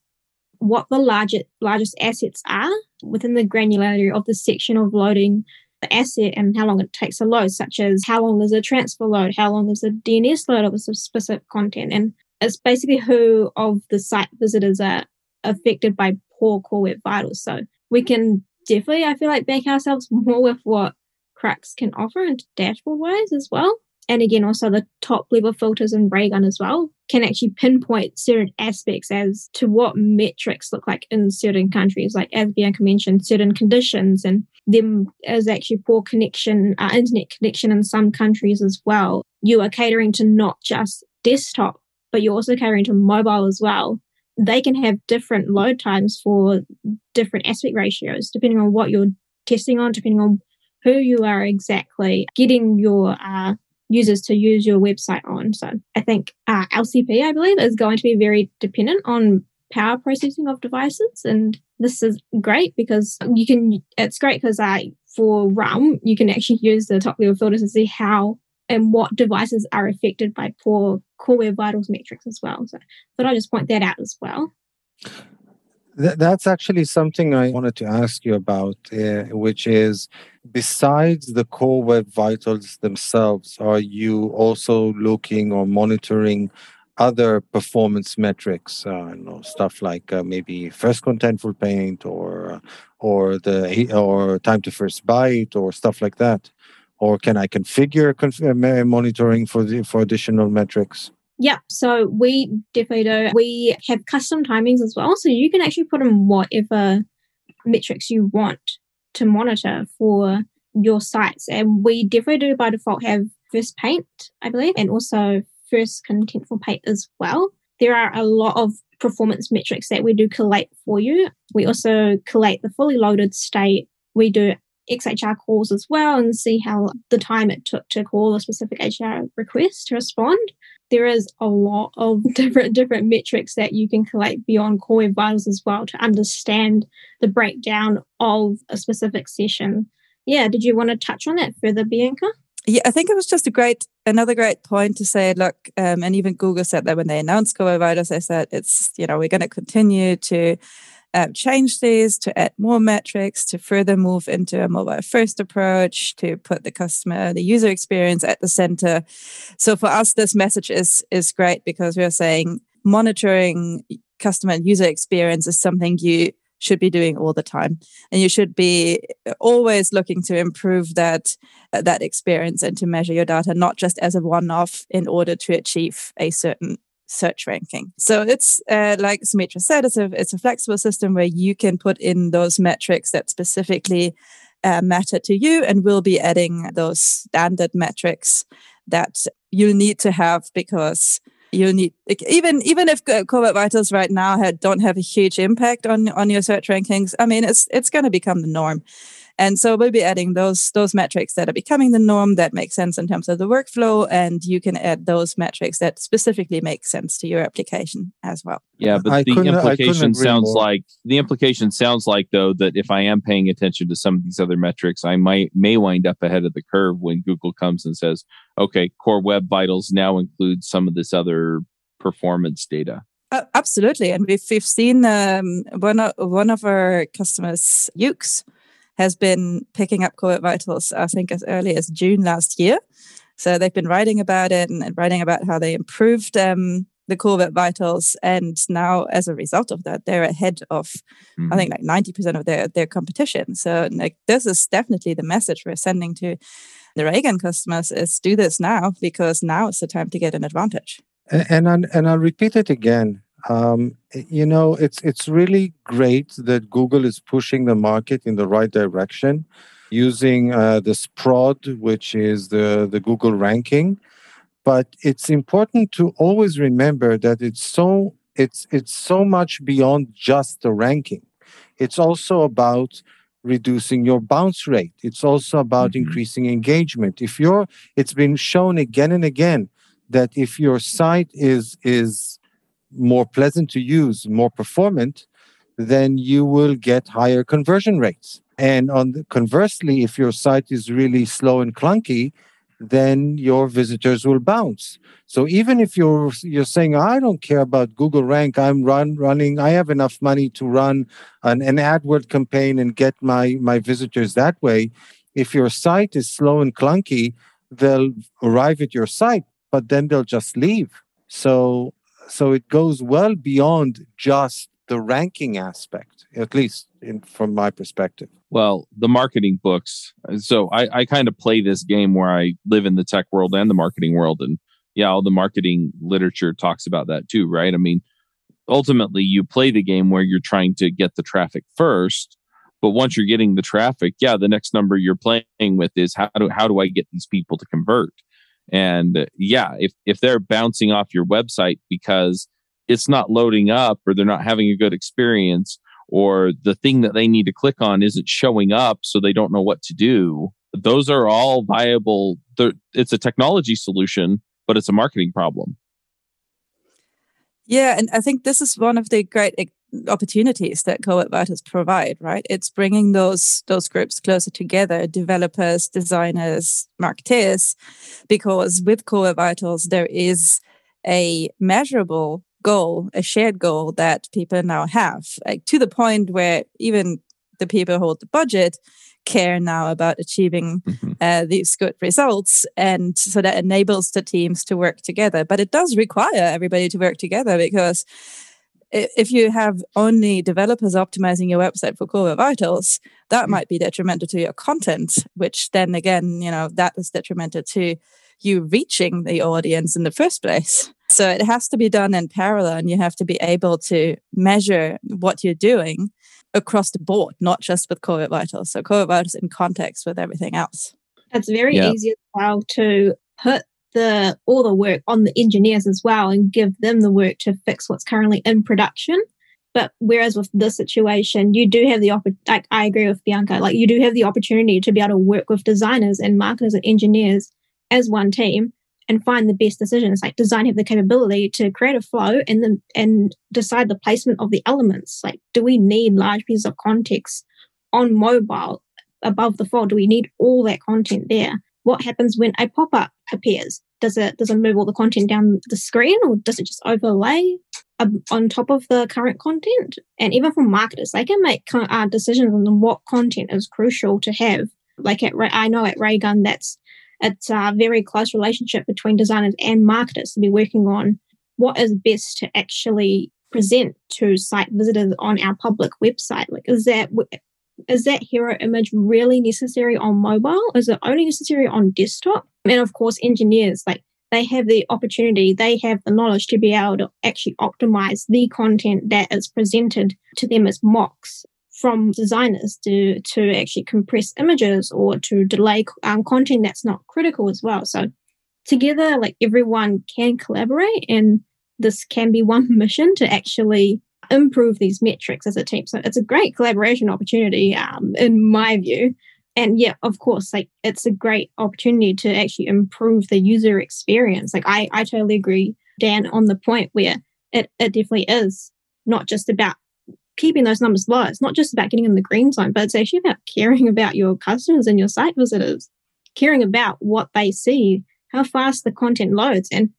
[0.59, 5.43] what the largest largest assets are within the granularity of the section of loading
[5.81, 8.61] the asset and how long it takes to load, such as how long is a
[8.61, 11.91] transfer load, how long is a DNS load of a specific content.
[11.91, 15.05] And it's basically who of the site visitors are
[15.43, 17.41] affected by poor core web vitals.
[17.41, 20.93] So we can definitely, I feel like, back ourselves more with what
[21.39, 23.77] Crux can offer and dashboard wise as well.
[24.09, 28.49] And again, also the top level filters in Raygun as well can actually pinpoint certain
[28.57, 33.53] aspects as to what metrics look like in certain countries, like as Bianca mentioned, certain
[33.53, 39.21] conditions and them as actually poor connection, uh, internet connection in some countries as well.
[39.41, 41.79] You are catering to not just desktop,
[42.11, 43.99] but you're also catering to mobile as well.
[44.39, 46.61] They can have different load times for
[47.13, 49.07] different aspect ratios, depending on what you're
[49.45, 50.39] testing on, depending on
[50.83, 53.55] who you are exactly getting your uh,
[53.89, 55.53] users to use your website on.
[55.53, 59.97] So I think uh, LCP, I believe, is going to be very dependent on power
[59.97, 61.21] processing of devices.
[61.25, 64.79] And this is great because you can, it's great because uh,
[65.15, 68.37] for RUM, you can actually use the top level filters to see how
[68.69, 72.65] and what devices are affected by poor core web vitals metrics as well.
[72.67, 72.77] So
[73.17, 74.53] but I'll just point that out as well.
[75.99, 80.07] Th- that's actually something I wanted to ask you about, uh, which is
[80.51, 86.51] besides the core web vitals themselves, are you also looking or monitoring
[86.97, 92.61] other performance metrics, uh, you know, stuff like uh, maybe first contentful paint or
[92.99, 96.51] or the or time to first byte or stuff like that?
[96.99, 101.11] Or can I configure conf- uh, monitoring for the for additional metrics?
[101.39, 103.31] Yeah, so we definitely do.
[103.33, 106.99] We have custom timings as well, so you can actually put in whatever
[107.65, 108.59] metrics you want
[109.13, 110.41] to monitor for
[110.73, 111.47] your sites.
[111.49, 113.21] And we definitely do by default have
[113.51, 114.05] first paint,
[114.41, 117.49] I believe, and also first contentful paint as well.
[117.79, 121.29] There are a lot of performance metrics that we do collate for you.
[121.53, 123.87] We also collate the fully loaded state.
[124.13, 124.55] We do
[124.91, 128.79] XHR calls as well and see how the time it took to call a specific
[128.81, 130.39] HR request to respond.
[130.91, 135.15] There is a lot of different different metrics that you can collect beyond Core Web
[135.15, 136.85] Vitals as well to understand
[137.21, 139.87] the breakdown of a specific session.
[140.25, 142.27] Yeah, did you want to touch on that further, Bianca?
[142.67, 145.33] Yeah, I think it was just a great, another great point to say.
[145.33, 148.47] Look, um, and even Google said that when they announced Core Web Vitals, they said
[148.51, 150.57] it's you know we're going to continue to
[151.13, 156.15] um, change these to add more metrics, to further move into a mobile first approach,
[156.17, 159.03] to put the customer, the user experience at the center.
[159.57, 163.83] So for us, this message is is great because we are saying monitoring
[164.19, 167.79] customer and user experience is something you should be doing all the time
[168.11, 169.01] and you should be
[169.39, 171.37] always looking to improve that
[171.71, 175.35] that experience and to measure your data not just as a one off in order
[175.35, 176.77] to achieve a certain
[177.09, 177.91] search ranking.
[177.97, 181.77] So it's uh, like Sumitra said, it's a it's a flexible system where you can
[181.77, 184.15] put in those metrics that specifically
[184.63, 188.45] uh, matter to you, and we'll be adding those standard metrics
[188.87, 191.19] that you'll need to have because
[191.51, 191.93] you need
[192.27, 196.29] even even if Web Vitals right now had, don't have a huge impact on on
[196.29, 197.15] your search rankings.
[197.17, 198.83] I mean, it's it's going to become the norm.
[199.39, 202.73] And so we'll be adding those those metrics that are becoming the norm that make
[202.73, 206.85] sense in terms of the workflow, and you can add those metrics that specifically make
[206.85, 208.61] sense to your application as well.
[208.79, 210.55] Yeah, but I the implication sounds more.
[210.55, 214.25] like the implication sounds like though that if I am paying attention to some of
[214.25, 217.85] these other metrics, I might may wind up ahead of the curve when Google comes
[217.85, 218.25] and says,
[218.57, 221.61] "Okay, Core Web Vitals now includes some of this other
[221.97, 227.89] performance data." Uh, absolutely, and we've we've seen um, one of one of our customers,
[227.97, 228.43] Yoox
[228.99, 232.79] has been picking up Core Vitals, I think, as early as June last year.
[233.37, 237.49] So they've been writing about it and, writing about how they improved um, the Core
[237.49, 238.17] Vitals.
[238.21, 240.87] And now, as a result of that, they're ahead of,
[241.39, 241.53] mm-hmm.
[241.53, 243.55] I think, like 90% of their, their competition.
[243.55, 246.35] So like, this is definitely the message we're sending to
[246.97, 250.43] the Raygun customers is do this now because now is the time to get an
[250.43, 250.99] advantage.
[251.31, 256.33] And, and, I, and I'll repeat it again um, you know it's it's really great
[256.37, 259.45] that google is pushing the market in the right direction
[259.89, 263.99] using uh, the sprod which is the the google ranking.
[264.63, 270.61] But it's important to always remember that it's so it's it's so much beyond just
[270.61, 271.25] the ranking.
[271.77, 273.01] It's also about
[273.43, 274.93] reducing your bounce rate.
[275.01, 276.07] It's also about mm-hmm.
[276.07, 277.21] increasing engagement.
[277.21, 279.69] If you're it's been shown again and again
[280.09, 282.38] that if your site is is
[282.95, 285.27] more pleasant to use, more performant,
[285.77, 288.41] then you will get higher conversion rates.
[288.57, 292.33] And on the, conversely, if your site is really slow and clunky,
[292.79, 294.99] then your visitors will bounce.
[295.25, 299.59] So even if you're you're saying I don't care about Google rank, I'm run running,
[299.59, 301.07] I have enough money to run
[301.43, 304.91] an, an AdWord campaign and get my my visitors that way.
[305.35, 307.33] If your site is slow and clunky,
[307.69, 311.01] they'll arrive at your site, but then they'll just leave.
[311.27, 311.93] So
[312.29, 318.29] so it goes well beyond just the ranking aspect, at least in, from my perspective.
[318.49, 320.13] Well, the marketing books.
[320.37, 323.53] So I, I kind of play this game where I live in the tech world
[323.53, 324.41] and the marketing world.
[324.41, 324.57] And
[324.95, 327.73] yeah, all the marketing literature talks about that too, right?
[327.73, 328.01] I mean,
[328.67, 332.37] ultimately, you play the game where you're trying to get the traffic first.
[332.81, 336.29] But once you're getting the traffic, yeah, the next number you're playing with is how
[336.39, 338.13] do how do I get these people to convert?
[338.71, 342.47] And uh, yeah, if, if they're bouncing off your website because
[342.87, 347.13] it's not loading up or they're not having a good experience or the thing that
[347.13, 350.49] they need to click on isn't showing up so they don't know what to do,
[350.73, 352.37] those are all viable.
[352.93, 355.77] It's a technology solution, but it's a marketing problem.
[357.65, 359.53] Yeah, and I think this is one of the great
[360.07, 361.33] opportunities that Web
[361.65, 362.45] provide, right?
[362.49, 367.75] It's bringing those those groups closer together, developers, designers, marketeers,
[368.27, 369.37] because with Web
[369.89, 370.61] there is
[371.07, 376.63] a measurable goal, a shared goal that people now have, like to the point where
[376.79, 377.19] even
[377.59, 378.77] the people who hold the budget
[379.25, 381.15] care now about achieving Mhm.
[381.21, 382.65] uh, these good results.
[382.77, 385.43] And so that enables the teams to work together.
[385.43, 388.05] But it does require everybody to work together because
[388.91, 393.49] if you have only developers optimizing your website for core vitals, that mm.
[393.49, 397.95] might be detrimental to your content, which then again, you know, that is detrimental to
[398.41, 400.93] you reaching the audience in the first place.
[401.09, 404.15] So it has to be done in parallel, and you have to be able to
[404.33, 406.11] measure what you're doing
[406.53, 408.71] across the board, not just with Core Vitals.
[408.71, 410.95] So Core Web Vitals in context with everything else.
[411.33, 411.91] It's very Yeah.
[411.91, 413.63] easy as well to put
[413.93, 417.53] the all the work on the engineers as well and give them the work to
[417.65, 419.21] fix what's currently in production.
[419.73, 422.41] But whereas with this situation, you do have the opportunity.
[422.47, 425.17] Like I agree with Bianca, like you do have the opportunity to be able to
[425.17, 427.51] work with designers and marketers and engineers
[427.91, 428.73] as one team
[429.07, 430.21] and find the best decisions.
[430.23, 434.39] Like design have the capability to create a flow and then and decide the placement
[434.39, 435.21] of the elements.
[435.23, 437.45] Like, do we need large pieces of context
[437.91, 438.83] on mobile
[439.23, 439.89] above the fold?
[439.89, 441.61] Do we need all that content there?
[441.83, 443.81] What happens when a pop up appears?
[444.01, 446.81] Does it does it move all the content down the screen, or does it just
[446.85, 447.57] overlay
[447.99, 449.97] um, on top of the current content?
[450.19, 454.31] And even for marketers, they can make uh, decisions on what content is crucial to
[454.33, 454.69] have.
[454.97, 456.77] Like at I know at Raygun, that's
[457.21, 461.19] it's a very close relationship between designers and marketers to be working on
[461.57, 466.45] what is best to actually present to site visitors on our public website.
[466.49, 467.09] Like, is that
[467.87, 470.61] is that hero image really necessary on mobile?
[470.75, 472.47] Is it only necessary on desktop?
[472.65, 476.73] And of course, engineers like they have the opportunity, they have the knowledge to be
[476.73, 481.45] able to actually optimize the content that is presented to them as mocks
[481.79, 487.49] from designers to to actually compress images or to delay um, content that's not critical
[487.49, 487.85] as well.
[487.85, 488.07] So
[488.65, 491.41] together, like everyone can collaborate, and
[491.79, 494.01] this can be one mission to actually
[494.31, 495.87] improve these metrics as a team.
[495.87, 499.15] So it's a great collaboration opportunity, um, in my view.
[499.55, 504.53] And yeah, of course, like it's a great opportunity to actually improve the user experience.
[504.53, 507.17] Like I, I totally agree, Dan, on the point where
[507.51, 508.71] it, it definitely is
[509.05, 509.75] not just about
[510.37, 511.23] keeping those numbers low.
[511.23, 514.15] It's not just about getting in the green zone, but it's actually about caring about
[514.15, 515.89] your customers and your site visitors,
[516.35, 519.67] caring about what they see, how fast the content loads.
[519.71, 519.89] And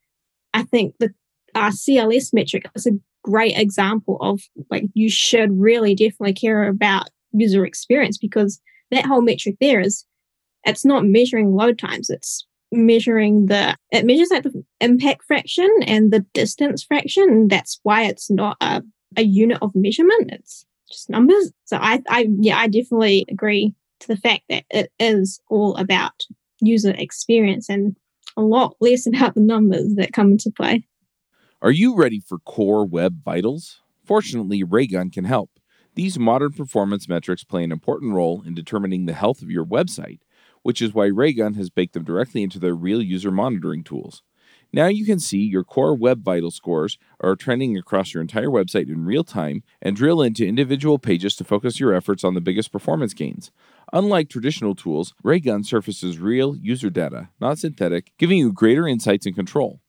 [0.53, 1.13] I think the
[1.53, 2.91] our CLS metric is a
[3.23, 9.21] great example of like you should really definitely care about user experience because that whole
[9.21, 10.05] metric there is
[10.65, 16.11] it's not measuring load times it's measuring the it measures like the impact fraction and
[16.11, 18.81] the distance fraction that's why it's not a,
[19.17, 21.51] a unit of measurement it's just numbers.
[21.65, 26.13] So i i yeah i definitely agree to the fact that it is all about
[26.59, 27.95] user experience and
[28.37, 30.85] a lot less about the numbers that come into play
[31.63, 33.81] Are you ready for core web vitals?
[34.03, 35.51] Fortunately, Raygun can help.
[35.93, 40.21] These modern performance metrics play an important role in determining the health of your website,
[40.63, 44.23] which is why Raygun has baked them directly into their real user monitoring tools.
[44.73, 48.87] Now you can see your core web vital scores are trending across your entire website
[48.89, 52.71] in real time and drill into individual pages to focus your efforts on the biggest
[52.71, 53.51] performance gains.
[53.93, 59.35] Unlike traditional tools, Raygun surfaces real user data, not synthetic, giving you greater insights and
[59.35, 59.80] control.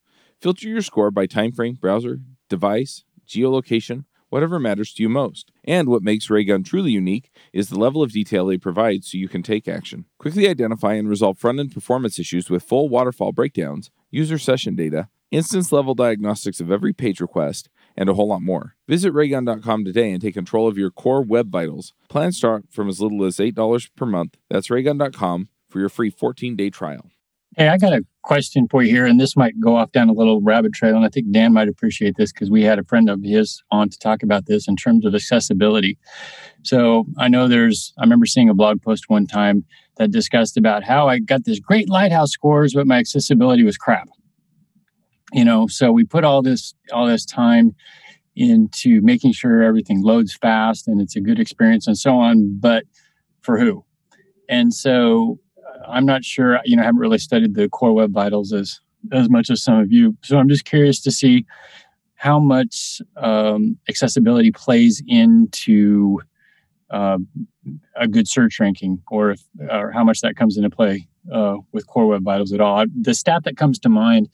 [0.43, 2.18] Filter your score by time frame, browser,
[2.49, 5.53] device, geolocation, whatever matters to you most.
[5.62, 9.28] And what makes Raygun truly unique is the level of detail they provide so you
[9.28, 10.07] can take action.
[10.18, 15.09] Quickly identify and resolve front end performance issues with full waterfall breakdowns, user session data,
[15.30, 18.74] instance level diagnostics of every page request, and a whole lot more.
[18.88, 21.93] Visit raygun.com today and take control of your core web vitals.
[22.09, 24.38] Plans start from as little as $8 per month.
[24.51, 27.12] That's raygun.com for your free 14 day trial.
[27.59, 30.14] Hey, I got a question for you here, and this might go off down a
[30.14, 33.11] little rabbit trail, and I think Dan might appreciate this because we had a friend
[33.11, 35.98] of his on to talk about this in terms of accessibility.
[36.62, 40.82] So I know there's, I remember seeing a blog post one time that discussed about
[40.82, 44.09] how I got this great lighthouse scores, but my accessibility was crap.
[45.34, 47.74] You know, so we put all this all this time
[48.34, 52.84] into making sure everything loads fast and it's a good experience and so on, but
[53.42, 53.84] for who?
[54.48, 55.38] And so
[55.89, 58.80] I'm not sure, you know, I haven't really studied the core web vitals as
[59.12, 60.16] as much as some of you.
[60.22, 61.45] So I'm just curious to see
[62.14, 66.20] how much um, accessibility plays into
[66.91, 67.18] uh,
[67.97, 71.87] a good search ranking, or if or how much that comes into play uh, with
[71.87, 72.85] core web vitals at all.
[73.01, 74.28] The stat that comes to mind,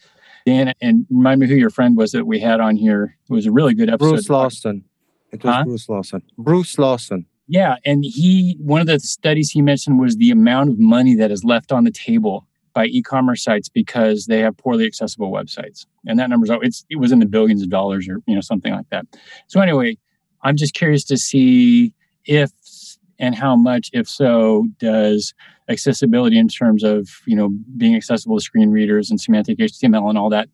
[0.45, 3.17] Dan, and remind me who your friend was that we had on here.
[3.29, 4.11] It was a really good episode.
[4.11, 4.85] Bruce Lawson.
[5.33, 5.65] It was Huh?
[5.65, 6.23] Bruce Lawson.
[6.37, 7.27] Bruce Lawson.
[7.49, 11.31] Yeah, and he one of the studies he mentioned was the amount of money that
[11.31, 16.19] is left on the table by e-commerce sites because they have poorly accessible websites, and
[16.19, 18.73] that number's oh, it's it was in the billions of dollars or you know something
[18.73, 19.07] like that.
[19.47, 19.97] So anyway,
[20.43, 21.95] I'm just curious to see
[22.27, 22.51] if
[23.19, 25.35] and how much, if so, does
[25.69, 30.19] accessibility in terms of you know being accessible to screen readers and semantic HTML and
[30.19, 30.49] all that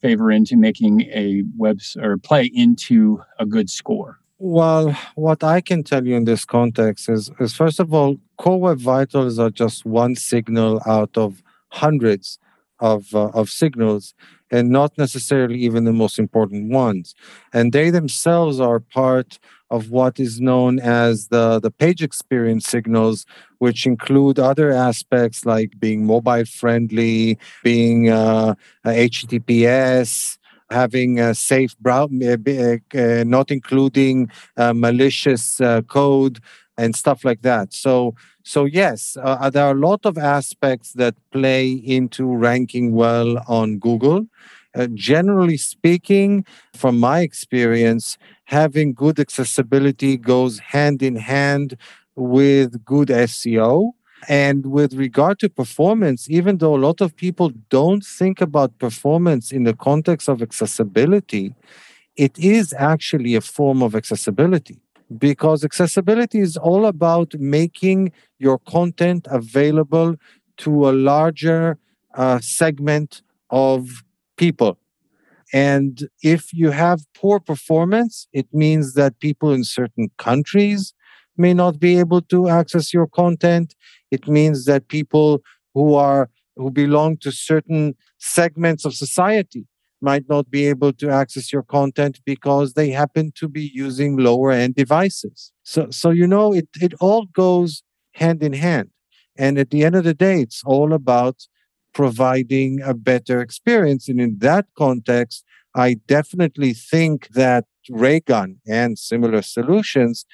[0.00, 4.19] favor into making a web or play into a good score?
[4.42, 8.58] Well, what I can tell you in this context is, is first of all, Core
[8.58, 12.38] Web Vitals are just one signal out of hundreds
[12.78, 14.14] of, uh, of signals
[14.50, 17.14] and not necessarily even the most important ones.
[17.52, 19.38] And they themselves are part
[19.70, 23.26] of what is known as the, the page experience signals,
[23.58, 28.54] which include other aspects like being mobile friendly, being uh,
[28.86, 30.38] HTTPS,
[30.70, 36.40] having a safe browser, uh, uh, not including uh, malicious uh, code
[36.78, 37.74] and stuff like that.
[37.74, 43.42] So, so yes, uh, there are a lot of aspects that play into ranking well
[43.48, 44.26] on Google.
[44.74, 46.44] Uh, generally speaking,
[46.74, 51.76] from my experience, having good accessibility goes hand in hand
[52.14, 53.92] with good SEO.
[54.28, 59.50] And with regard to performance, even though a lot of people don't think about performance
[59.50, 61.54] in the context of accessibility,
[62.16, 64.78] it is actually a form of accessibility
[65.18, 70.16] because accessibility is all about making your content available
[70.58, 71.78] to a larger
[72.14, 74.04] uh, segment of
[74.36, 74.78] people.
[75.52, 80.94] And if you have poor performance, it means that people in certain countries
[81.40, 83.74] may not be able to access your content.
[84.10, 85.40] It means that people
[85.74, 89.64] who are who belong to certain segments of society
[90.02, 94.50] might not be able to access your content because they happen to be using lower
[94.50, 95.52] end devices.
[95.62, 97.82] So so you know it it all goes
[98.14, 98.90] hand in hand.
[99.36, 101.36] And at the end of the day, it's all about
[101.94, 104.08] providing a better experience.
[104.08, 110.26] And in that context, I definitely think that Raygun and similar solutions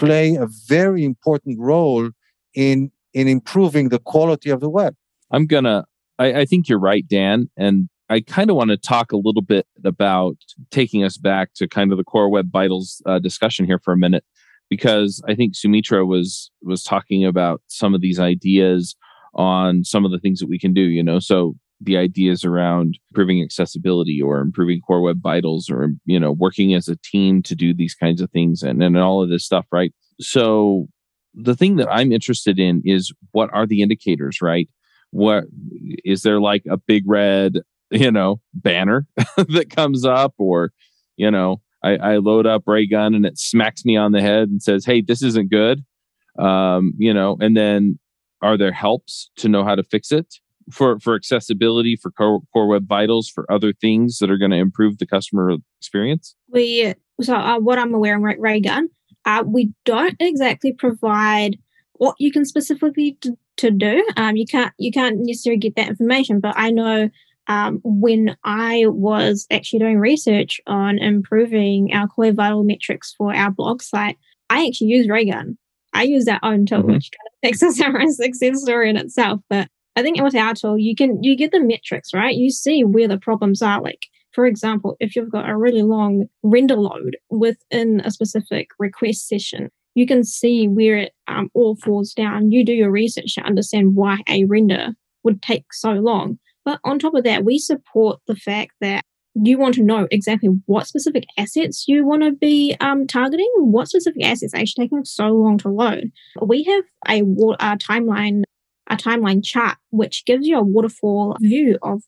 [0.00, 2.10] play a very important role
[2.54, 4.94] in in improving the quality of the web.
[5.30, 5.84] I'm gonna.
[6.18, 9.42] I, I think you're right, Dan, and I kind of want to talk a little
[9.42, 10.36] bit about
[10.70, 13.96] taking us back to kind of the core web vitals uh, discussion here for a
[13.96, 14.24] minute,
[14.68, 18.96] because I think Sumitra was was talking about some of these ideas
[19.34, 21.20] on some of the things that we can do, you know.
[21.20, 26.74] So the ideas around improving accessibility or improving core web vitals or you know working
[26.74, 29.66] as a team to do these kinds of things and, and all of this stuff
[29.72, 29.92] right?
[30.20, 30.88] So
[31.34, 34.68] the thing that i'm interested in is what are the indicators right?
[35.10, 35.44] What
[36.04, 37.58] is there like a big red
[37.90, 39.06] you know banner
[39.36, 40.72] that comes up or
[41.16, 44.62] you know I, I load up raygun and it smacks me on the head and
[44.62, 45.84] says hey this isn't good.
[46.38, 47.98] Um you know and then
[48.42, 50.36] are there helps to know how to fix it
[50.70, 54.56] for for accessibility for core, core web vitals for other things that are going to
[54.56, 58.88] improve the customer experience we so uh, what i'm aware of raygun
[59.26, 61.58] uh, we don't exactly provide
[61.94, 65.88] what you can specifically to, to do um, you can't you can't necessarily get that
[65.88, 67.10] information but i know
[67.50, 73.50] um, when I was actually doing research on improving our core vital metrics for our
[73.50, 74.18] blog site,
[74.50, 75.58] I actually used Raygun.
[75.92, 76.92] I use that own tool, mm-hmm.
[76.92, 79.40] which kind of takes us our success story in itself.
[79.50, 82.34] But I think with our tool, you can you get the metrics, right?
[82.34, 83.80] You see where the problems are.
[83.80, 89.28] Like, for example, if you've got a really long render load within a specific request
[89.28, 92.52] session, you can see where it um, all falls down.
[92.52, 94.90] You do your research to understand why a render
[95.24, 96.38] would take so long.
[96.64, 100.50] But on top of that, we support the fact that you want to know exactly
[100.66, 105.04] what specific assets you want to be um, targeting, what specific assets are actually taking
[105.04, 106.10] so long to load.
[106.42, 108.42] We have a, a timeline
[108.90, 112.02] a timeline chart which gives you a waterfall view of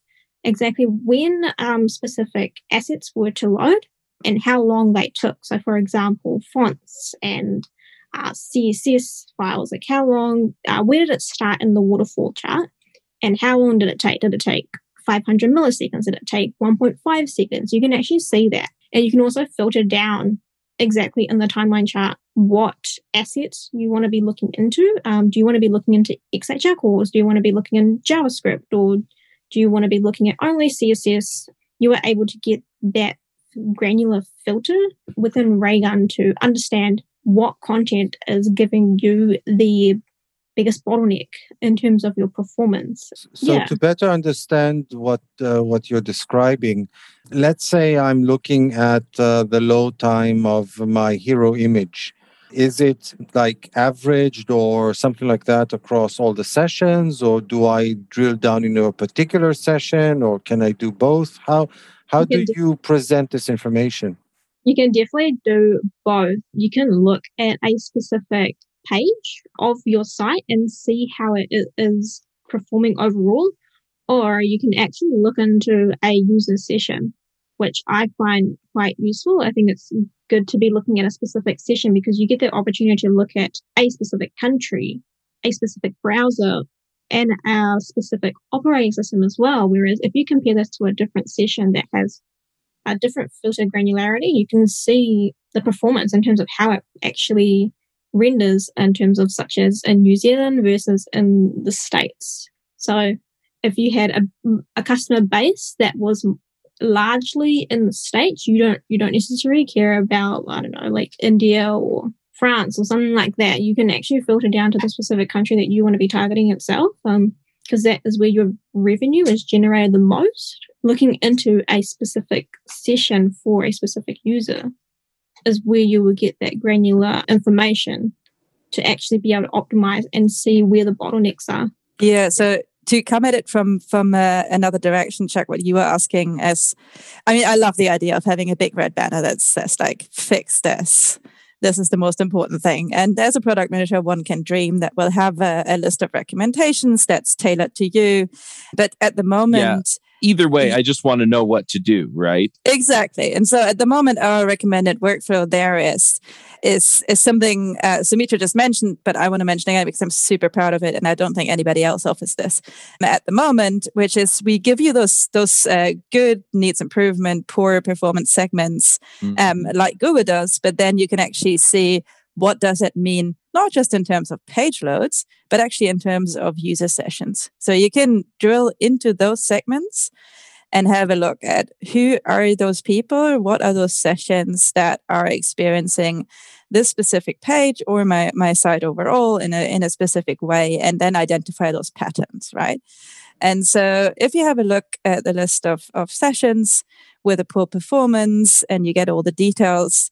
[0.45, 3.87] exactly when um, specific assets were to load
[4.25, 5.45] and how long they took.
[5.45, 7.67] So, for example, fonts and
[8.15, 12.71] uh, CSS files, like how long, uh, where did it start in the waterfall chart,
[13.23, 14.21] and how long did it take?
[14.21, 14.69] Did it take
[15.07, 16.05] 500 milliseconds?
[16.05, 17.73] Did it take 1.5 seconds?
[17.73, 18.69] You can actually see that.
[18.93, 20.41] And you can also filter down
[20.79, 24.97] exactly in the timeline chart what assets you want to be looking into.
[25.05, 27.11] Um, do you want to be looking into XHR calls?
[27.11, 28.73] Do you want to be looking in JavaScript?
[28.73, 31.49] Or do you want to be looking at only CSS?
[31.79, 33.17] You are able to get that
[33.75, 34.79] granular filter
[35.17, 40.01] within Raygun to understand what content is giving you the
[40.55, 41.29] biggest bottleneck
[41.61, 43.11] in terms of your performance.
[43.35, 43.65] So yeah.
[43.67, 46.89] to better understand what uh, what you're describing,
[47.31, 52.15] let's say I'm looking at uh, the load time of my hero image.
[52.53, 57.95] Is it like averaged or something like that across all the sessions, or do I
[58.11, 61.39] drill down into a particular session, or can I do both?
[61.47, 61.69] How
[62.07, 64.17] how you do you present this information?
[64.65, 66.37] You can definitely do both.
[66.53, 71.49] You can look at a specific page of your site and see how it
[71.79, 73.51] is performing overall,
[74.09, 77.15] or you can actually look into a user session,
[77.63, 79.41] which I find quite useful.
[79.41, 79.93] I think it's
[80.29, 83.31] good to be looking at a specific session because you get the opportunity to look
[83.37, 85.01] at a specific country,
[85.45, 86.63] a specific browser,
[87.09, 89.69] and our specific operating system as well.
[89.69, 92.21] Whereas if you compare this to a different session that has
[92.85, 97.73] a different filter granularity, you can see the performance in terms of how it actually
[98.13, 102.49] renders in terms of such as in New Zealand versus in the States.
[102.77, 103.13] So
[103.63, 104.23] if you had a,
[104.75, 106.27] a customer base that was
[106.83, 111.13] largely in the States, you don't you don't necessarily care about, I don't know, like
[111.21, 113.61] India or France or something like that.
[113.61, 116.51] You can actually filter down to the specific country that you want to be targeting
[116.51, 116.93] itself.
[117.05, 120.59] Um, because that is where your revenue is generated the most.
[120.83, 124.65] Looking into a specific session for a specific user
[125.47, 128.13] is where you will get that granular information
[128.73, 131.71] to actually be able to optimize and see where the bottlenecks are.
[132.01, 135.81] Yeah, so to come at it from from uh, another direction, check what you were
[135.81, 136.75] asking as,
[137.27, 140.09] I mean, I love the idea of having a big red banner that says like
[140.13, 141.19] "fix this."
[141.61, 142.93] This is the most important thing.
[142.93, 146.11] And as a product manager, one can dream that we'll have a, a list of
[146.13, 148.29] recommendations that's tailored to you.
[148.77, 149.83] But at the moment, yeah
[150.23, 152.57] either way, I just want to know what to do, right?
[152.65, 153.35] Exactly.
[153.35, 156.21] And so at the moment, our recommended workflow there is
[156.63, 160.11] is is something uh, Sumitra just mentioned, but I want to mention again because I'm
[160.11, 162.63] super proud of it, and I don't think anybody else offers this
[163.03, 163.89] at the moment.
[163.95, 169.35] Which is we give you those those uh, good needs improvement, poor performance segments, mm-hmm.
[169.39, 172.05] um, like Google does, but then you can actually see
[172.35, 176.37] what does it mean not just in terms of page loads, but actually in terms
[176.37, 177.51] of user sessions.
[177.59, 180.11] So you can drill into those segments
[180.73, 185.27] and have a look at who are those people, what are those sessions that are
[185.27, 186.27] experiencing
[186.71, 190.99] this specific page or my, my site overall in a, in a specific way, and
[190.99, 192.81] then identify those patterns, right?
[193.41, 196.85] And so if you have a look at the list of, of sessions
[197.25, 200.11] with a poor performance and you get all the details,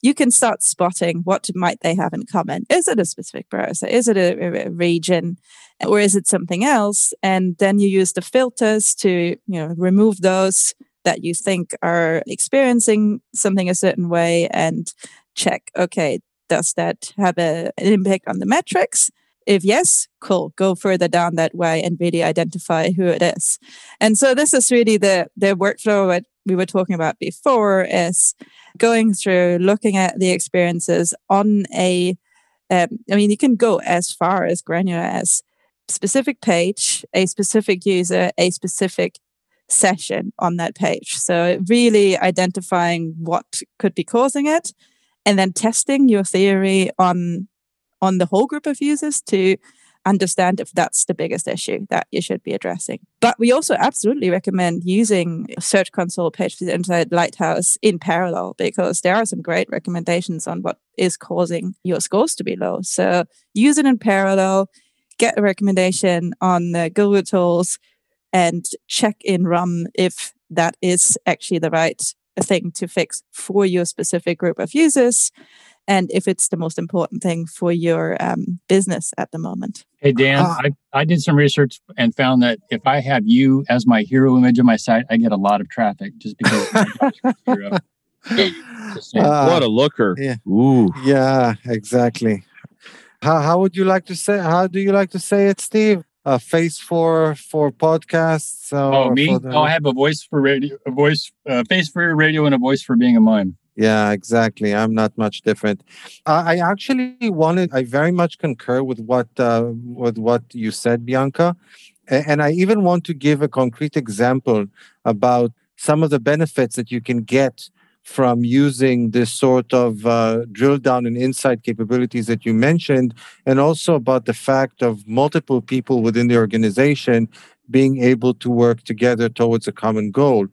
[0.00, 2.64] you can start spotting what might they have in common.
[2.70, 3.86] Is it a specific browser?
[3.86, 5.38] Is it a, a, region?
[5.84, 7.12] Or is it something else?
[7.22, 10.74] And then you use the filters to, you know, remove those
[11.04, 14.92] that you think are experiencing something a certain way and
[15.34, 19.10] check, okay, does that have a, an impact on the metrics?
[19.46, 23.58] If yes, cool, go further down that way and really identify who it is.
[24.00, 28.34] And so this is really the the workflow we were talking about before is
[28.76, 32.16] going through looking at the experiences on a
[32.70, 35.42] um, I mean, you can go as far as granular as
[35.88, 39.18] specific page, a specific user, a specific
[39.68, 41.14] session on that page.
[41.14, 44.72] So really identifying what could be causing it
[45.24, 47.48] and then testing your theory on
[48.00, 49.56] on the whole group of users to
[50.08, 53.00] understand if that's the biggest issue that you should be addressing.
[53.20, 59.16] But we also absolutely recommend using Search Console pages inside Lighthouse in parallel because there
[59.16, 62.80] are some great recommendations on what is causing your scores to be low.
[62.82, 64.70] So use it in parallel,
[65.18, 67.78] get a recommendation on the Google tools,
[68.32, 72.02] and check in RUM if that is actually the right
[72.40, 75.30] thing to fix for your specific group of users
[75.88, 79.86] and if it's the most important thing for your um, business at the moment.
[79.96, 83.64] Hey, Dan, uh, I, I did some research and found that if I have you
[83.68, 86.74] as my hero image on my site, I get a lot of traffic just because.
[86.74, 87.80] uh,
[89.14, 90.14] what a looker.
[90.18, 90.36] Yeah.
[90.46, 90.92] Ooh.
[91.02, 92.44] Yeah, exactly.
[93.22, 96.04] How, how would you like to say, how do you like to say it, Steve?
[96.24, 98.70] A face for for podcasts.
[98.72, 99.38] oh, me?
[99.38, 99.50] The...
[99.50, 102.58] Oh, I have a voice for radio, a voice, a face for radio, and a
[102.58, 103.56] voice for being a mime.
[103.78, 104.74] Yeah, exactly.
[104.74, 105.84] I'm not much different.
[106.26, 107.70] I actually wanted.
[107.72, 111.54] I very much concur with what uh, with what you said, Bianca,
[112.08, 114.66] and I even want to give a concrete example
[115.04, 117.70] about some of the benefits that you can get
[118.02, 123.14] from using this sort of uh, drill down and insight capabilities that you mentioned,
[123.46, 127.28] and also about the fact of multiple people within the organization
[127.70, 130.48] being able to work together towards a common goal.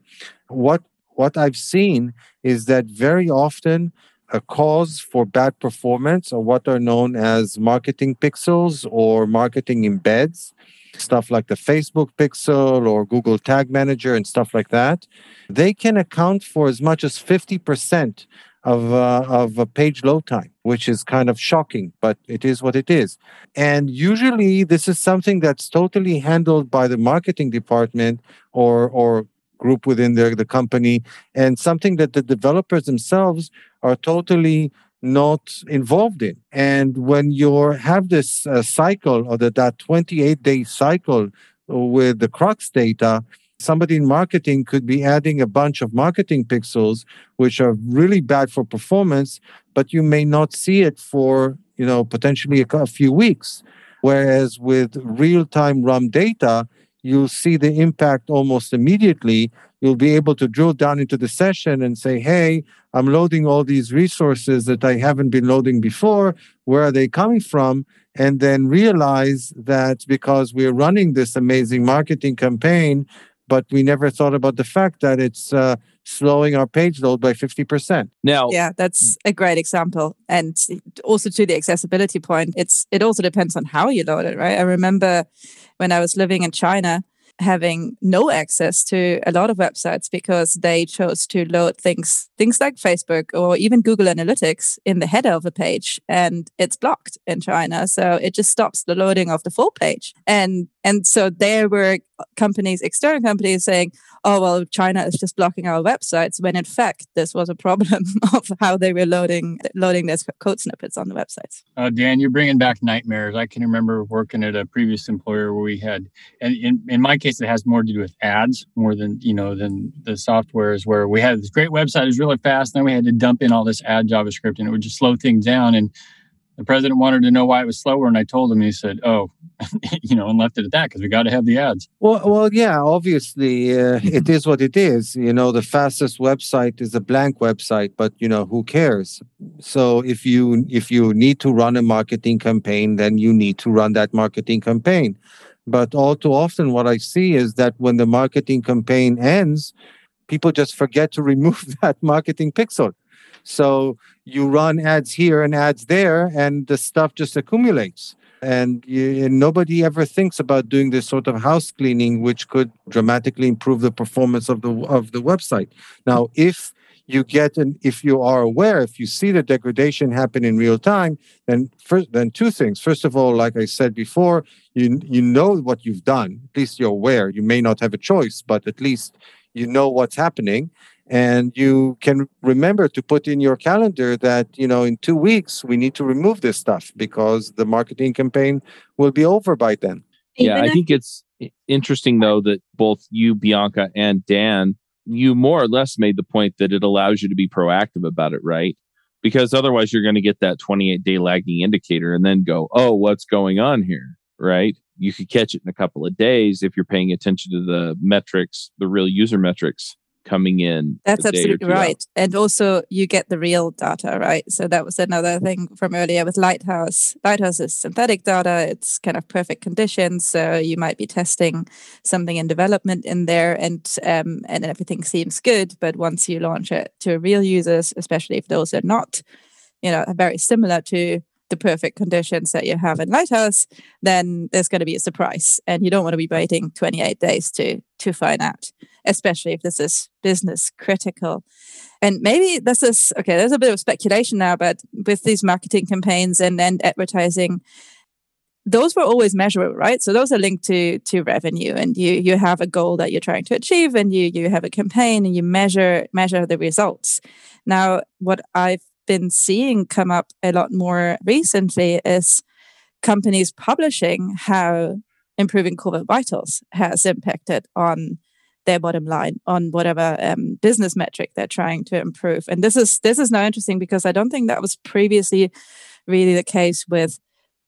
[0.48, 0.82] What
[1.16, 3.92] what I've seen is that very often
[4.30, 10.52] a cause for bad performance are what are known as marketing pixels or marketing embeds,
[10.96, 15.06] stuff like the Facebook pixel or Google Tag Manager and stuff like that.
[15.48, 18.26] They can account for as much as 50%
[18.64, 22.62] of, uh, of a page load time, which is kind of shocking, but it is
[22.62, 23.16] what it is.
[23.54, 28.20] And usually, this is something that's totally handled by the marketing department
[28.52, 29.26] or, or
[29.58, 31.02] group within the, the company
[31.34, 33.50] and something that the developers themselves
[33.82, 34.70] are totally
[35.02, 36.36] not involved in.
[36.52, 41.28] And when you have this uh, cycle or the, that 28 day cycle
[41.68, 43.22] with the CrUX data,
[43.58, 47.04] somebody in marketing could be adding a bunch of marketing pixels,
[47.36, 49.40] which are really bad for performance,
[49.74, 53.62] but you may not see it for, you know, potentially a, a few weeks.
[54.02, 56.68] Whereas with real time RUM data,
[57.06, 59.50] you'll see the impact almost immediately.
[59.80, 63.62] You'll be able to drill down into the session and say, hey, I'm loading all
[63.62, 66.34] these resources that I haven't been loading before.
[66.64, 67.86] Where are they coming from?
[68.14, 73.06] And then realize that because we're running this amazing marketing campaign,
[73.46, 75.76] but we never thought about the fact that it's uh,
[76.06, 78.08] slowing our page load by 50%.
[78.22, 80.16] Now, yeah, that's a great example.
[80.28, 80.56] And
[81.04, 84.58] also to the accessibility point, it's it also depends on how you load it, right?
[84.58, 85.24] I remember
[85.78, 87.02] when I was living in China,
[87.38, 92.60] having no access to a lot of websites because they chose to load things things
[92.60, 97.18] like Facebook or even Google Analytics in the header of a page and it's blocked
[97.26, 101.28] in China so it just stops the loading of the full page and and so
[101.28, 101.98] there were
[102.36, 103.92] companies external companies saying
[104.24, 108.04] oh well China is just blocking our websites when in fact this was a problem
[108.32, 111.62] of how they were loading loading their code snippets on the websites.
[111.76, 113.34] Uh, Dan you're bringing back nightmares.
[113.34, 116.08] I can remember working at a previous employer where we had
[116.40, 119.34] and in, in my case it has more to do with ads more than you
[119.34, 122.80] know than the softwares where we had this great website it was really fast and
[122.80, 125.16] then we had to dump in all this ad javascript and it would just slow
[125.16, 125.74] things down.
[125.74, 125.90] And
[126.56, 128.98] the president wanted to know why it was slower and i told him he said
[129.04, 129.30] oh
[130.02, 131.88] you know and left it at that because we got to have the ads.
[132.00, 136.80] Well well yeah obviously uh, it is what it is you know the fastest website
[136.80, 139.22] is a blank website but you know who cares?
[139.60, 143.70] So if you if you need to run a marketing campaign then you need to
[143.70, 145.16] run that marketing campaign.
[145.66, 149.74] But all too often, what I see is that when the marketing campaign ends,
[150.28, 152.92] people just forget to remove that marketing pixel.
[153.46, 158.16] So you run ads here and ads there, and the stuff just accumulates.
[158.42, 162.70] And, you, and, nobody ever thinks about doing this sort of house cleaning, which could
[162.88, 165.68] dramatically improve the performance of the of the website.
[166.06, 166.74] Now, if
[167.06, 170.78] you get an if you are aware if you see the degradation happen in real
[170.78, 171.16] time
[171.46, 174.44] then first then two things first of all like i said before
[174.74, 177.98] you you know what you've done at least you're aware you may not have a
[178.12, 179.16] choice but at least
[179.54, 180.68] you know what's happening
[181.08, 185.64] and you can remember to put in your calendar that you know in two weeks
[185.64, 188.60] we need to remove this stuff because the marketing campaign
[188.96, 190.02] will be over by then
[190.36, 191.24] yeah i think it's
[191.68, 194.74] interesting though that both you bianca and dan
[195.06, 198.32] you more or less made the point that it allows you to be proactive about
[198.32, 198.76] it, right?
[199.22, 202.94] Because otherwise, you're going to get that 28 day lagging indicator and then go, oh,
[202.94, 204.76] what's going on here, right?
[204.98, 207.96] You could catch it in a couple of days if you're paying attention to the
[208.00, 209.96] metrics, the real user metrics
[210.26, 211.00] coming in.
[211.04, 211.96] That's absolutely right.
[211.96, 212.06] Out.
[212.16, 214.44] And also you get the real data, right?
[214.50, 217.16] So that was another thing from earlier with Lighthouse.
[217.24, 218.66] Lighthouse is synthetic data.
[218.68, 220.26] It's kind of perfect conditions.
[220.26, 221.66] So you might be testing
[222.04, 225.74] something in development in there and um, and everything seems good.
[225.80, 229.22] But once you launch it to real users, especially if those are not,
[229.80, 231.20] you know, very similar to
[231.50, 233.66] the perfect conditions that you have in Lighthouse,
[234.02, 237.18] then there's going to be a surprise, and you don't want to be waiting 28
[237.18, 238.72] days to to find out,
[239.06, 241.44] especially if this is business critical.
[242.02, 243.36] And maybe this is okay.
[243.36, 247.60] There's a bit of speculation now, but with these marketing campaigns and and advertising,
[248.66, 250.02] those were always measurable, right?
[250.02, 253.20] So those are linked to to revenue, and you you have a goal that you're
[253.20, 257.20] trying to achieve, and you you have a campaign, and you measure measure the results.
[257.64, 262.42] Now, what I've been seeing come up a lot more recently is
[263.02, 264.96] companies publishing how
[265.38, 268.18] improving core vitals has impacted on
[268.64, 272.44] their bottom line on whatever um, business metric they're trying to improve.
[272.48, 275.50] And this is this is now interesting because i don't think that was previously
[276.06, 277.18] really the case with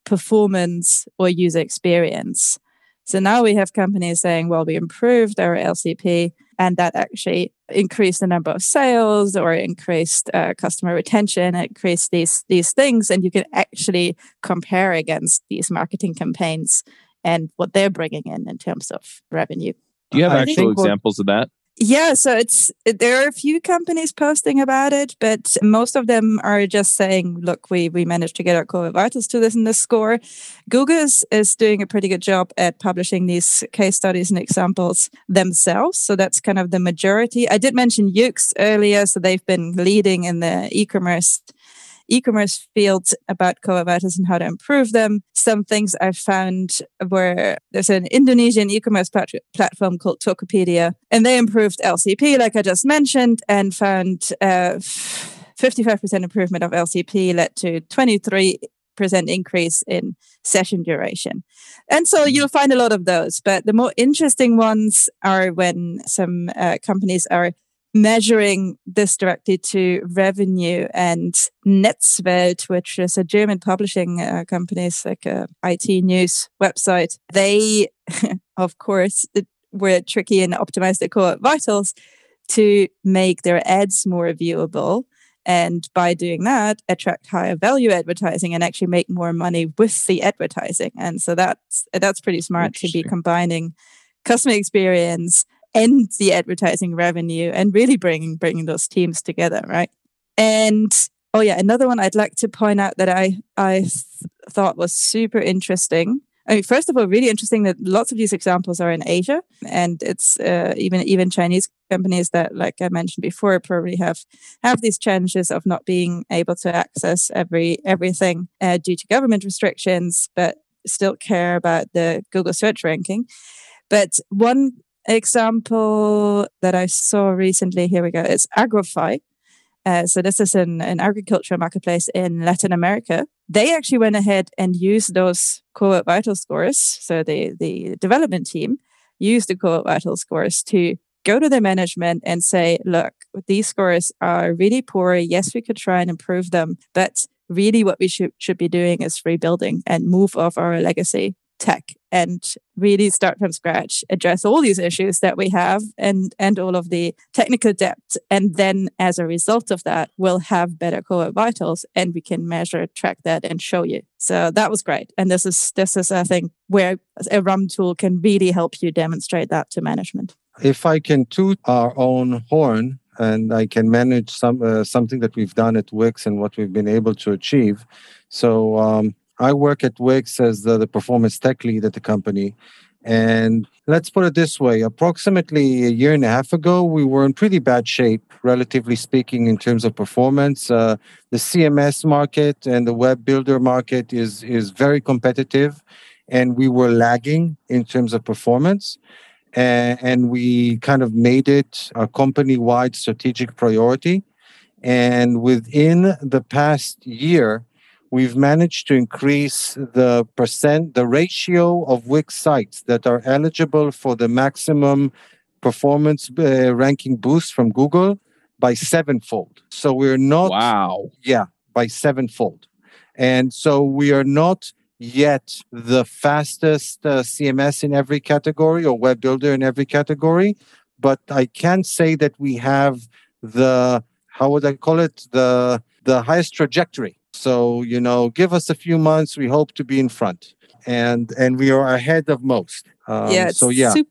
[0.05, 2.59] performance or user experience.
[3.05, 8.21] So now we have companies saying well we improved our lcp and that actually increased
[8.21, 13.31] the number of sales or increased uh, customer retention increased these these things and you
[13.31, 16.83] can actually compare against these marketing campaigns
[17.25, 19.73] and what they're bringing in in terms of revenue.
[20.11, 21.51] Do you have actual examples of that
[21.81, 26.41] yeah, so it's there are a few companies posting about it, but most of them
[26.43, 29.65] are just saying, "Look, we we managed to get our core vitals to this in
[29.65, 30.19] this score."
[30.69, 35.11] Google is, is doing a pretty good job at publishing these case studies and examples
[35.29, 37.49] themselves, so that's kind of the majority.
[37.49, 41.41] I did mention Yoox earlier, so they've been leading in the e-commerce
[42.09, 45.21] e-commerce fields about core vitals and how to improve them.
[45.35, 51.39] Some things I found were there's an Indonesian e-commerce plat- platform called Tokopedia, and they
[51.39, 54.79] improved LCP, like I just mentioned, and found uh,
[55.61, 58.59] 55% improvement of LCP led to 23
[58.99, 61.45] percent increase in session duration.
[61.89, 62.35] And so mm-hmm.
[62.35, 63.41] you'll find a lot of those.
[63.41, 67.53] But the more interesting ones are when some uh, companies are
[67.95, 71.35] measuring this directly to revenue and
[71.67, 77.19] Netzwelt, which is a German publishing uh, company, it's like a IT news website.
[77.33, 77.89] They,
[78.57, 79.27] of course,
[79.73, 81.95] were tricky and optimized their core vitals
[82.49, 85.05] to make their ads more viewable.
[85.47, 90.23] And by doing that attract higher value advertising and actually make more money with the
[90.23, 90.93] advertising.
[90.99, 93.75] And so that's that's pretty smart to be combining
[94.27, 99.91] customer experience and the advertising revenue and really bringing bringing those teams together right
[100.37, 104.05] and oh yeah another one i'd like to point out that i i th-
[104.51, 108.33] thought was super interesting I mean, first of all, really interesting that lots of these
[108.33, 113.21] examples are in Asia, and it's uh, even even Chinese companies that, like I mentioned
[113.21, 114.25] before, probably have
[114.63, 119.45] have these challenges of not being able to access every everything uh, due to government
[119.45, 120.57] restrictions, but
[120.87, 123.27] still care about the Google search ranking.
[123.91, 124.73] But one
[125.09, 129.21] example that I saw recently, here we go, it's Agrofy.
[129.87, 133.27] Uh, so this is an, an agricultural marketplace in Latin America.
[133.49, 136.79] They actually went ahead and used those Core Vital scores.
[136.79, 138.79] So the, the development team
[139.19, 143.15] used the Core Vital scores to go to their management and say, look,
[143.47, 145.15] these scores are really poor.
[145.15, 149.01] Yes, we could try and improve them, but really what we should, should be doing
[149.01, 154.63] is rebuilding and move off our legacy tech and really start from scratch address all
[154.63, 158.17] these issues that we have and and all of the technical depth.
[158.31, 162.49] And then as a result of that we'll have better core vitals and we can
[162.49, 164.03] measure track that and show you.
[164.17, 165.13] So that was great.
[165.19, 166.99] And this is this is i think where
[167.31, 170.37] a rum tool can really help you demonstrate that to management.
[170.63, 175.35] If i can toot our own horn and I can manage some uh, something that
[175.35, 177.85] we've done at Wix and what we've been able to achieve.
[178.29, 182.55] So um, I work at Wix as the, the performance tech lead at the company.
[183.05, 187.25] And let's put it this way approximately a year and a half ago, we were
[187.25, 190.71] in pretty bad shape, relatively speaking, in terms of performance.
[190.71, 190.97] Uh,
[191.31, 195.83] the CMS market and the web builder market is, is very competitive,
[196.29, 198.99] and we were lagging in terms of performance.
[199.55, 204.23] And, and we kind of made it a company wide strategic priority.
[204.83, 207.65] And within the past year,
[208.11, 214.17] we've managed to increase the percent, the ratio of Wix sites that are eligible for
[214.17, 215.13] the maximum
[215.61, 218.19] performance uh, ranking boost from Google
[218.59, 219.63] by sevenfold.
[219.71, 220.51] So we're not.
[220.51, 221.11] Wow.
[221.23, 222.67] Yeah, by sevenfold.
[223.15, 229.21] And so we are not yet the fastest uh, CMS in every category or web
[229.21, 230.57] builder in every category,
[230.99, 233.09] but I can say that we have
[233.43, 235.27] the, how would I call it?
[235.31, 239.37] The, the highest trajectory so, you know, give us a few months.
[239.37, 240.55] We hope to be in front,
[240.87, 242.87] and and we are ahead of most.
[243.07, 243.51] Um, yeah.
[243.51, 243.93] So yeah.
[243.93, 244.11] Super,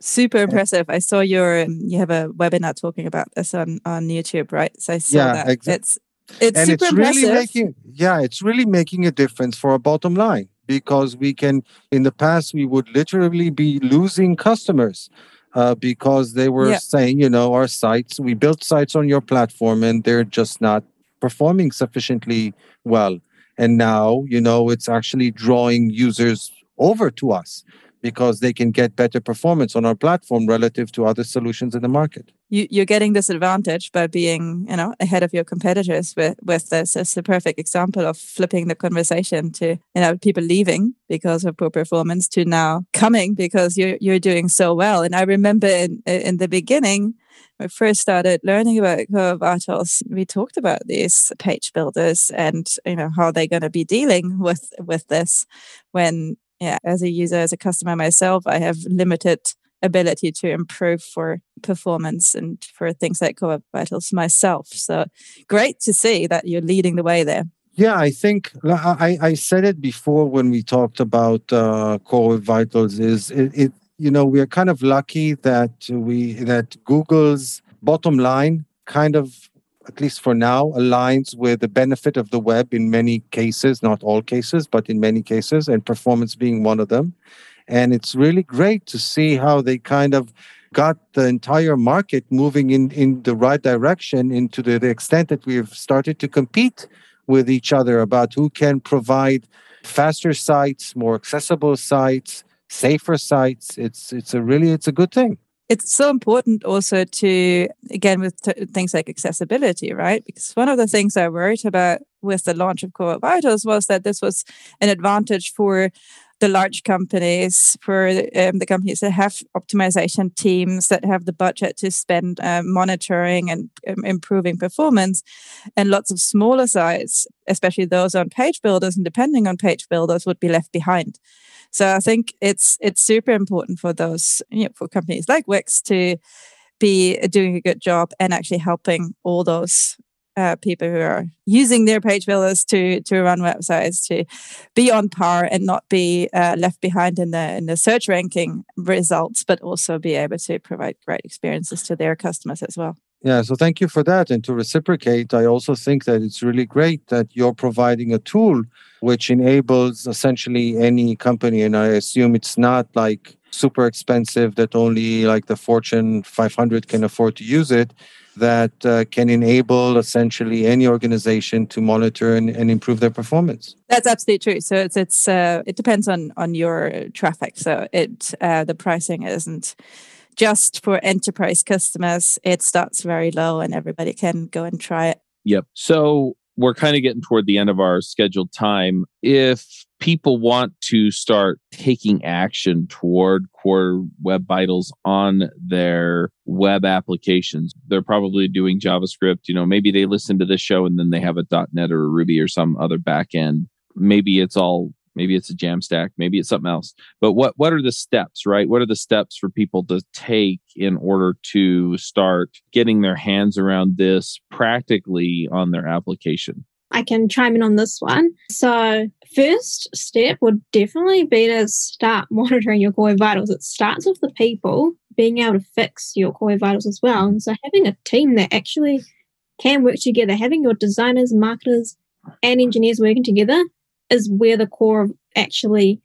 [0.00, 0.86] super impressive.
[0.88, 4.74] I saw your um, you have a webinar talking about this on on YouTube, right?
[4.80, 5.48] So I saw yeah, that.
[5.48, 5.74] Exactly.
[5.74, 5.98] It's
[6.40, 7.22] it's and super it's impressive.
[7.22, 11.62] really making yeah, it's really making a difference for our bottom line because we can
[11.90, 15.10] in the past we would literally be losing customers
[15.54, 16.78] uh, because they were yeah.
[16.78, 20.84] saying, you know, our sites, we built sites on your platform and they're just not
[21.20, 22.54] performing sufficiently
[22.84, 23.18] well.
[23.56, 27.64] And now, you know, it's actually drawing users over to us
[28.00, 31.88] because they can get better performance on our platform relative to other solutions in the
[31.88, 32.30] market.
[32.50, 36.70] You, are getting this advantage by being, you know, ahead of your competitors with, with
[36.70, 36.96] this.
[36.96, 41.56] It's a perfect example of flipping the conversation to, you know, people leaving because of
[41.56, 45.02] poor performance to now coming because you're you're doing so well.
[45.02, 47.14] And I remember in in the beginning,
[47.60, 53.10] I first started learning about Vitals, we talked about these page builders and you know
[53.16, 55.46] how they're going to be dealing with with this
[55.92, 59.40] when yeah as a user as a customer myself I have limited
[59.82, 64.68] ability to improve for performance and for things like Core Vitals myself.
[64.68, 65.06] So
[65.48, 67.44] great to see that you're leading the way there.
[67.74, 72.98] Yeah, I think I, I said it before when we talked about uh, Core Vitals.
[72.98, 78.64] Is it, it you know we're kind of lucky that we that google's bottom line
[78.86, 79.48] kind of
[79.88, 84.02] at least for now aligns with the benefit of the web in many cases not
[84.02, 87.14] all cases but in many cases and performance being one of them.
[87.66, 90.32] And it's really great to see how they kind of
[90.72, 95.44] got the entire market moving in in the right direction into the, the extent that
[95.46, 96.86] we've started to compete
[97.26, 99.46] with each other about who can provide
[99.82, 105.38] faster sites more accessible sites safer sites it's it's a really it's a good thing.
[105.68, 110.24] It's so important also to again with t- things like accessibility right?
[110.24, 113.86] Because one of the things i worried about with the launch of core vitals was
[113.86, 114.44] that this was
[114.80, 115.90] an advantage for
[116.40, 121.76] the large companies, for um, the companies that have optimization teams that have the budget
[121.78, 125.22] to spend um, monitoring and um, improving performance,
[125.76, 130.26] and lots of smaller sites, especially those on page builders and depending on page builders,
[130.26, 131.18] would be left behind.
[131.70, 135.80] So I think it's it's super important for those you know, for companies like Wix
[135.82, 136.16] to
[136.78, 139.96] be doing a good job and actually helping all those
[140.38, 144.24] uh, people who are using their page builders to to run websites to
[144.74, 148.64] be on par and not be uh, left behind in the in the search ranking
[148.76, 152.96] results, but also be able to provide great experiences to their customers as well.
[153.22, 154.30] Yeah, so thank you for that.
[154.30, 158.62] And to reciprocate, I also think that it's really great that you're providing a tool
[159.00, 165.24] which enables essentially any company, and I assume it's not like super expensive that only
[165.24, 167.92] like the Fortune 500 can afford to use it
[168.38, 173.76] that uh, can enable essentially any organization to monitor and, and, improve their performance.
[173.88, 174.60] That's absolutely true.
[174.60, 177.56] So it's it's uh, it depends on on your traffic.
[177.56, 179.74] So it uh, the pricing isn't
[180.36, 182.38] just for enterprise customers.
[182.42, 185.20] It starts very low, and everybody can go and try it.
[185.44, 185.66] Yep.
[185.74, 189.04] So we're kind of getting toward the end of our scheduled time.
[189.22, 197.74] If people want to start taking action toward core web vitals on their web applications,
[197.88, 199.48] they're probably doing JavaScript.
[199.48, 202.04] You know, maybe they listen to this show and then they have a .NET or
[202.04, 203.66] a Ruby or some other backend.
[203.94, 207.82] Maybe it's all maybe it's a jamstack maybe it's something else but what what are
[207.82, 212.50] the steps right what are the steps for people to take in order to start
[212.72, 217.98] getting their hands around this practically on their application I can chime in on this
[218.00, 218.30] one.
[218.50, 223.50] So, first step would definitely be to start monitoring your core vitals.
[223.50, 227.26] It starts with the people being able to fix your core vitals as well.
[227.26, 229.02] And so, having a team that actually
[229.60, 231.96] can work together, having your designers, marketers,
[232.42, 233.64] and engineers working together
[234.10, 236.00] is where the core of actually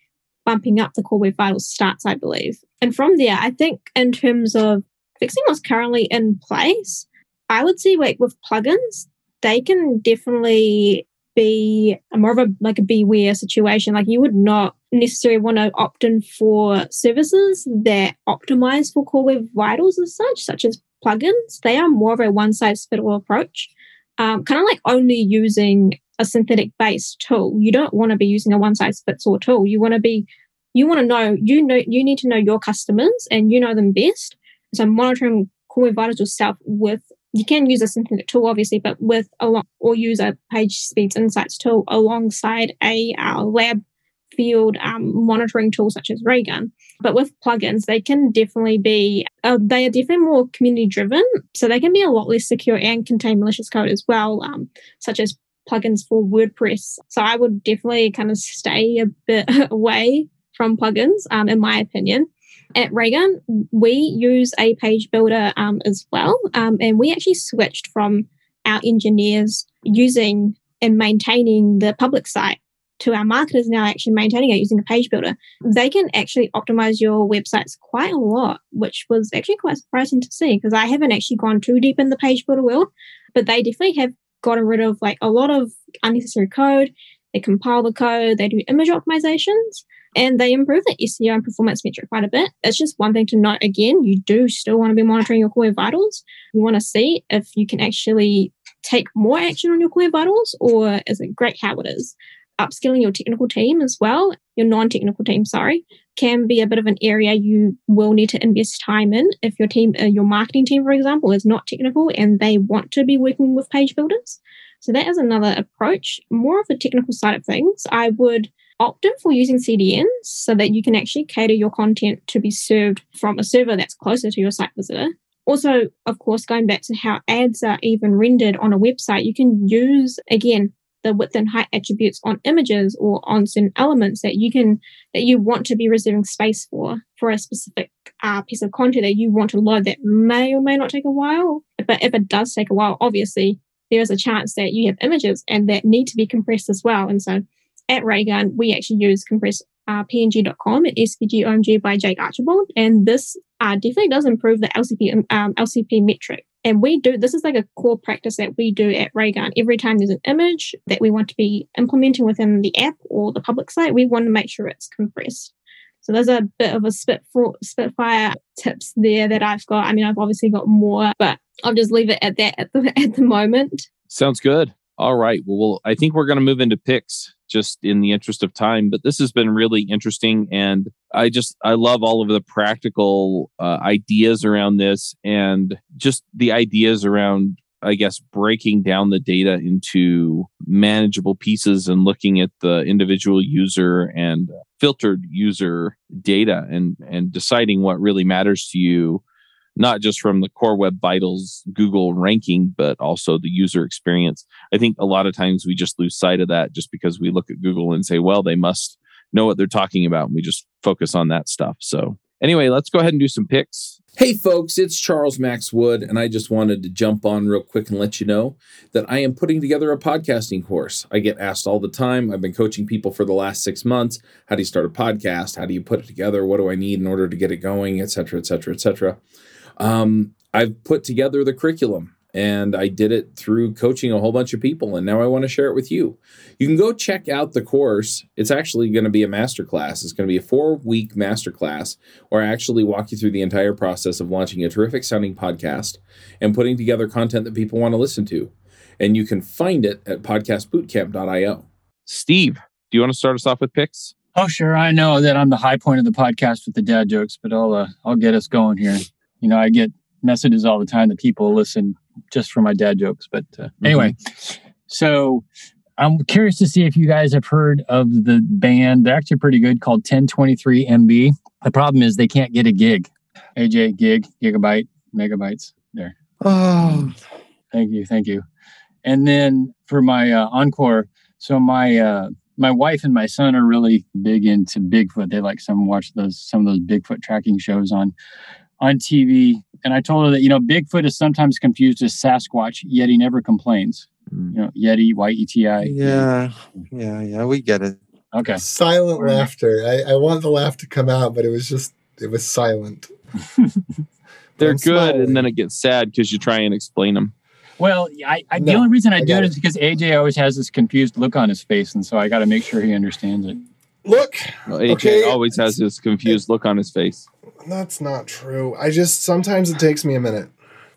[0.46, 2.60] bumping up the core web vitals starts, I believe.
[2.82, 4.84] And from there, I think in terms of
[5.20, 7.08] fixing what's currently in place,
[7.50, 9.08] I would say like with plugins,
[9.44, 13.94] they can definitely be more of a like a beware situation.
[13.94, 19.26] Like you would not necessarily want to opt in for services that optimize for core
[19.26, 21.60] web vitals as such, such as plugins.
[21.64, 23.70] They are more of a one size fit all approach.
[24.18, 27.58] Um, kind of like only using a synthetic based tool.
[27.60, 29.66] You don't want to be using a one size fits all tool.
[29.66, 30.28] You want to be,
[30.74, 33.74] you want to know, you know, you need to know your customers and you know
[33.74, 34.38] them best.
[34.76, 37.02] So monitoring core web vitals yourself with,
[37.34, 40.78] you can use a synthetic tool obviously, but with a lot, or use a page
[40.78, 43.82] speeds insights tool alongside a uh, lab
[44.36, 46.72] field um, monitoring tool such as Raygun.
[47.02, 51.24] But with plugins, they can definitely be, uh, they are definitely more community driven.
[51.56, 54.70] So they can be a lot less secure and contain malicious code as well, um,
[55.00, 55.38] such as
[55.70, 56.98] plugins for WordPress.
[57.10, 61.78] So I would definitely kind of stay a bit away from plugins, um, in my
[61.80, 62.28] opinion.
[62.76, 66.40] At Raygun, we use a page builder um, as well.
[66.54, 68.28] Um, and we actually switched from
[68.66, 72.60] our engineers using and maintaining the public site
[73.00, 75.36] to our marketers now actually maintaining it using a page builder.
[75.64, 80.32] They can actually optimize your websites quite a lot, which was actually quite surprising to
[80.32, 82.88] see because I haven't actually gone too deep in the page builder world,
[83.34, 85.72] but they definitely have gotten rid of like a lot of
[86.02, 86.94] unnecessary code.
[87.34, 89.84] They compile the code, they do image optimizations,
[90.16, 92.52] and they improve the SEO and performance metric quite a bit.
[92.64, 95.50] It's just one thing to note again, you do still want to be monitoring your
[95.50, 96.24] core vitals.
[96.54, 98.54] You want to see if you can actually
[98.84, 102.16] take more action on your core vitals or is it great how it is
[102.60, 105.86] upskilling your technical team as well, your non technical team, sorry,
[106.16, 109.58] can be a bit of an area you will need to invest time in if
[109.60, 113.04] your team, uh, your marketing team, for example, is not technical and they want to
[113.04, 114.40] be working with page builders.
[114.80, 116.20] So that is another approach.
[116.30, 118.52] More of the technical side of things, I would
[118.84, 122.52] opt in for using CDNs so that you can actually cater your content to be
[122.52, 125.10] served from a server that's closer to your site visitor.
[125.46, 129.34] Also, of course, going back to how ads are even rendered on a website, you
[129.34, 130.72] can use, again,
[131.04, 134.80] the width and height attributes on images or on certain elements that you can
[135.14, 137.92] that you want to be reserving space for for a specific
[138.24, 141.06] uh, piece of content that you want to load that may or may not take
[141.06, 143.60] a while but if it does take a while obviously
[143.92, 146.82] there is a chance that you have images and that need to be compressed as
[146.84, 147.42] well and so
[147.90, 153.38] at raygun we actually use compress uh, png.com at svgomg by jake archibald and this
[153.60, 157.56] uh, definitely does improve the lcp um, lcp metric and we do, this is like
[157.56, 159.52] a core practice that we do at Raygun.
[159.58, 163.34] Every time there's an image that we want to be implementing within the app or
[163.34, 165.54] the public site, we want to make sure it's compressed.
[166.02, 167.24] So there's a bit of a spit
[167.64, 169.86] spitfire tips there that I've got.
[169.86, 172.94] I mean, I've obviously got more, but I'll just leave it at that at the
[172.98, 173.88] at the moment.
[174.08, 174.74] Sounds good.
[174.98, 175.42] All right.
[175.46, 178.90] Well, I think we're going to move into picks just in the interest of time,
[178.90, 180.48] but this has been really interesting.
[180.52, 186.24] And I just, I love all of the practical uh, ideas around this and just
[186.34, 192.52] the ideas around, I guess, breaking down the data into manageable pieces and looking at
[192.62, 199.24] the individual user and filtered user data and, and deciding what really matters to you
[199.76, 204.46] not just from the core web vitals Google ranking, but also the user experience.
[204.74, 207.32] I think a lot of times we just lose sight of that just because we
[207.32, 208.98] look at Google and say, well, they must
[209.32, 210.28] know what they're talking about.
[210.28, 211.78] And we just focus on that stuff.
[211.80, 214.00] So, anyway, let's go ahead and do some picks.
[214.16, 217.90] Hey, folks, it's Charles Max Wood, and I just wanted to jump on real quick
[217.90, 218.56] and let you know
[218.92, 221.08] that I am putting together a podcasting course.
[221.12, 222.32] I get asked all the time.
[222.32, 224.20] I've been coaching people for the last six months.
[224.46, 225.58] How do you start a podcast?
[225.58, 226.46] How do you put it together?
[226.46, 228.82] What do I need in order to get it going, et cetera, et cetera, et
[228.82, 229.18] cetera.
[229.78, 234.54] Um, I've put together the curriculum and I did it through coaching a whole bunch
[234.54, 234.96] of people.
[234.96, 236.18] And now I want to share it with you.
[236.58, 238.26] You can go check out the course.
[238.36, 240.04] It's actually going to be a masterclass.
[240.04, 241.98] It's going to be a four week masterclass
[242.30, 245.98] where I actually walk you through the entire process of launching a terrific sounding podcast
[246.42, 248.52] and putting together content that people want to listen to.
[249.00, 251.66] And you can find it at podcastbootcamp.io.
[252.06, 252.56] Steve,
[252.90, 254.16] do you want to start us off with picks?
[254.36, 254.76] Oh, sure.
[254.76, 257.54] I know that I'm the high point of the podcast with the dad jokes, but
[257.54, 258.98] I'll uh, I'll get us going here
[259.44, 259.92] you know, I get
[260.24, 261.96] messages all the time that people listen
[262.32, 263.28] just for my dad jokes.
[263.30, 263.86] But uh, mm-hmm.
[263.86, 264.16] anyway,
[264.88, 265.44] so
[265.98, 269.06] I'm curious to see if you guys have heard of the band.
[269.06, 271.32] They're actually pretty good called 1023 MB.
[271.64, 273.10] The problem is they can't get a gig.
[273.58, 275.74] AJ, gig, gigabyte, megabytes.
[275.94, 276.16] There.
[276.44, 277.14] Oh,
[277.72, 278.06] thank you.
[278.06, 278.44] Thank you.
[279.04, 283.66] And then for my uh, encore, so my, uh, my wife and my son are
[283.66, 285.32] really big into Bigfoot.
[285.32, 288.14] They like some watch those some of those Bigfoot tracking shows on
[288.84, 292.84] on TV, and I told her that you know Bigfoot is sometimes confused as Sasquatch,
[292.86, 294.08] yet he never complains.
[294.32, 294.56] Mm.
[294.56, 295.84] You know, Yeti, Y E T I.
[295.84, 296.52] Yeah,
[296.92, 297.46] yeah, yeah.
[297.46, 297.98] We get it.
[298.34, 298.58] Okay.
[298.58, 299.34] Silent right.
[299.34, 299.84] laughter.
[299.86, 303.08] I, I want the laugh to come out, but it was just it was silent.
[304.58, 305.22] They're I'm good, smiling.
[305.22, 307.34] and then it gets sad because you try and explain them.
[307.80, 310.36] Well, I, I no, the only reason I, I do it is because AJ always
[310.36, 312.94] has this confused look on his face, and so I got to make sure he
[312.94, 313.58] understands it.
[314.06, 314.36] Look,
[314.68, 315.24] well, AJ okay.
[315.24, 317.28] always has this confused look on his face.
[317.68, 318.76] That's not true.
[318.76, 320.50] I just sometimes it takes me a minute.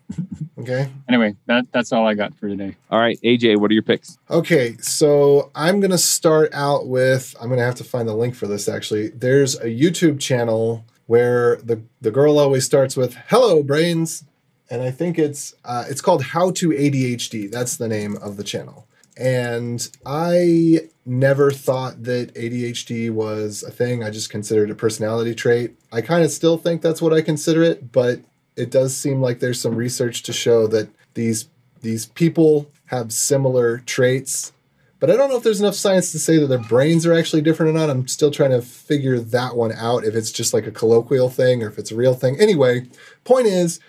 [0.59, 0.89] Okay.
[1.07, 2.75] Anyway, that that's all I got for today.
[2.89, 4.17] All right, AJ, what are your picks?
[4.29, 8.47] Okay, so I'm gonna start out with I'm gonna have to find the link for
[8.47, 9.09] this actually.
[9.09, 14.23] There's a YouTube channel where the the girl always starts with "Hello, brains,"
[14.69, 17.51] and I think it's uh, it's called How to ADHD.
[17.51, 18.87] That's the name of the channel.
[19.15, 24.03] And I never thought that ADHD was a thing.
[24.03, 25.75] I just considered a personality trait.
[25.91, 28.19] I kind of still think that's what I consider it, but
[28.55, 31.47] it does seem like there's some research to show that these
[31.81, 34.51] these people have similar traits.
[34.99, 37.43] But I don't know if there's enough science to say that their brains are actually
[37.43, 37.89] different or not.
[37.89, 41.61] I'm still trying to figure that one out if it's just like a colloquial thing
[41.61, 42.39] or if it's a real thing.
[42.39, 42.87] Anyway,
[43.23, 43.79] point is,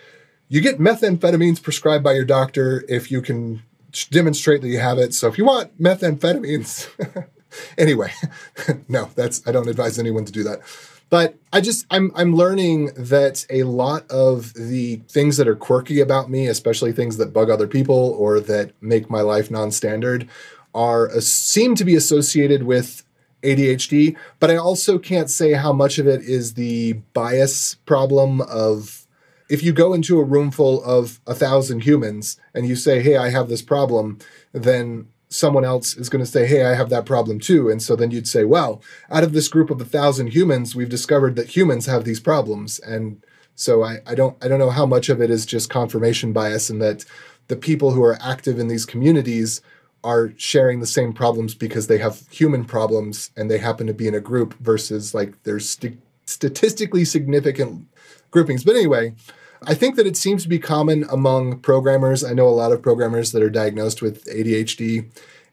[0.49, 3.63] you get methamphetamines prescribed by your doctor if you can
[4.11, 5.13] demonstrate that you have it.
[5.13, 6.89] So if you want methamphetamines,
[7.77, 8.11] anyway,
[8.87, 10.61] no, that's I don't advise anyone to do that.
[11.09, 15.99] But I just I'm I'm learning that a lot of the things that are quirky
[15.99, 20.29] about me, especially things that bug other people or that make my life non-standard,
[20.73, 23.03] are uh, seem to be associated with
[23.41, 24.15] ADHD.
[24.39, 29.07] But I also can't say how much of it is the bias problem of
[29.49, 33.17] if you go into a room full of a thousand humans and you say, Hey,
[33.17, 34.19] I have this problem,
[34.53, 37.69] then someone else is going to say, Hey, I have that problem too.
[37.69, 40.89] And so then you'd say, Well, out of this group of a thousand humans, we've
[40.89, 42.79] discovered that humans have these problems.
[42.79, 43.23] And
[43.55, 46.69] so I, I don't I don't know how much of it is just confirmation bias
[46.69, 47.03] and that
[47.47, 49.61] the people who are active in these communities
[50.03, 54.07] are sharing the same problems because they have human problems and they happen to be
[54.07, 57.85] in a group versus like there's st- statistically significant
[58.31, 58.63] groupings.
[58.63, 59.13] But anyway,
[59.63, 62.23] I think that it seems to be common among programmers.
[62.23, 65.09] I know a lot of programmers that are diagnosed with ADHD,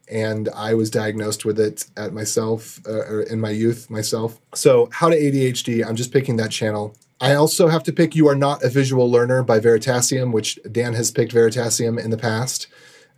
[0.09, 4.39] and I was diagnosed with it at myself uh, or in my youth myself.
[4.53, 5.85] So, how to ADHD?
[5.85, 6.95] I'm just picking that channel.
[7.19, 10.93] I also have to pick You Are Not a Visual Learner by Veritasium, which Dan
[10.93, 12.67] has picked Veritasium in the past.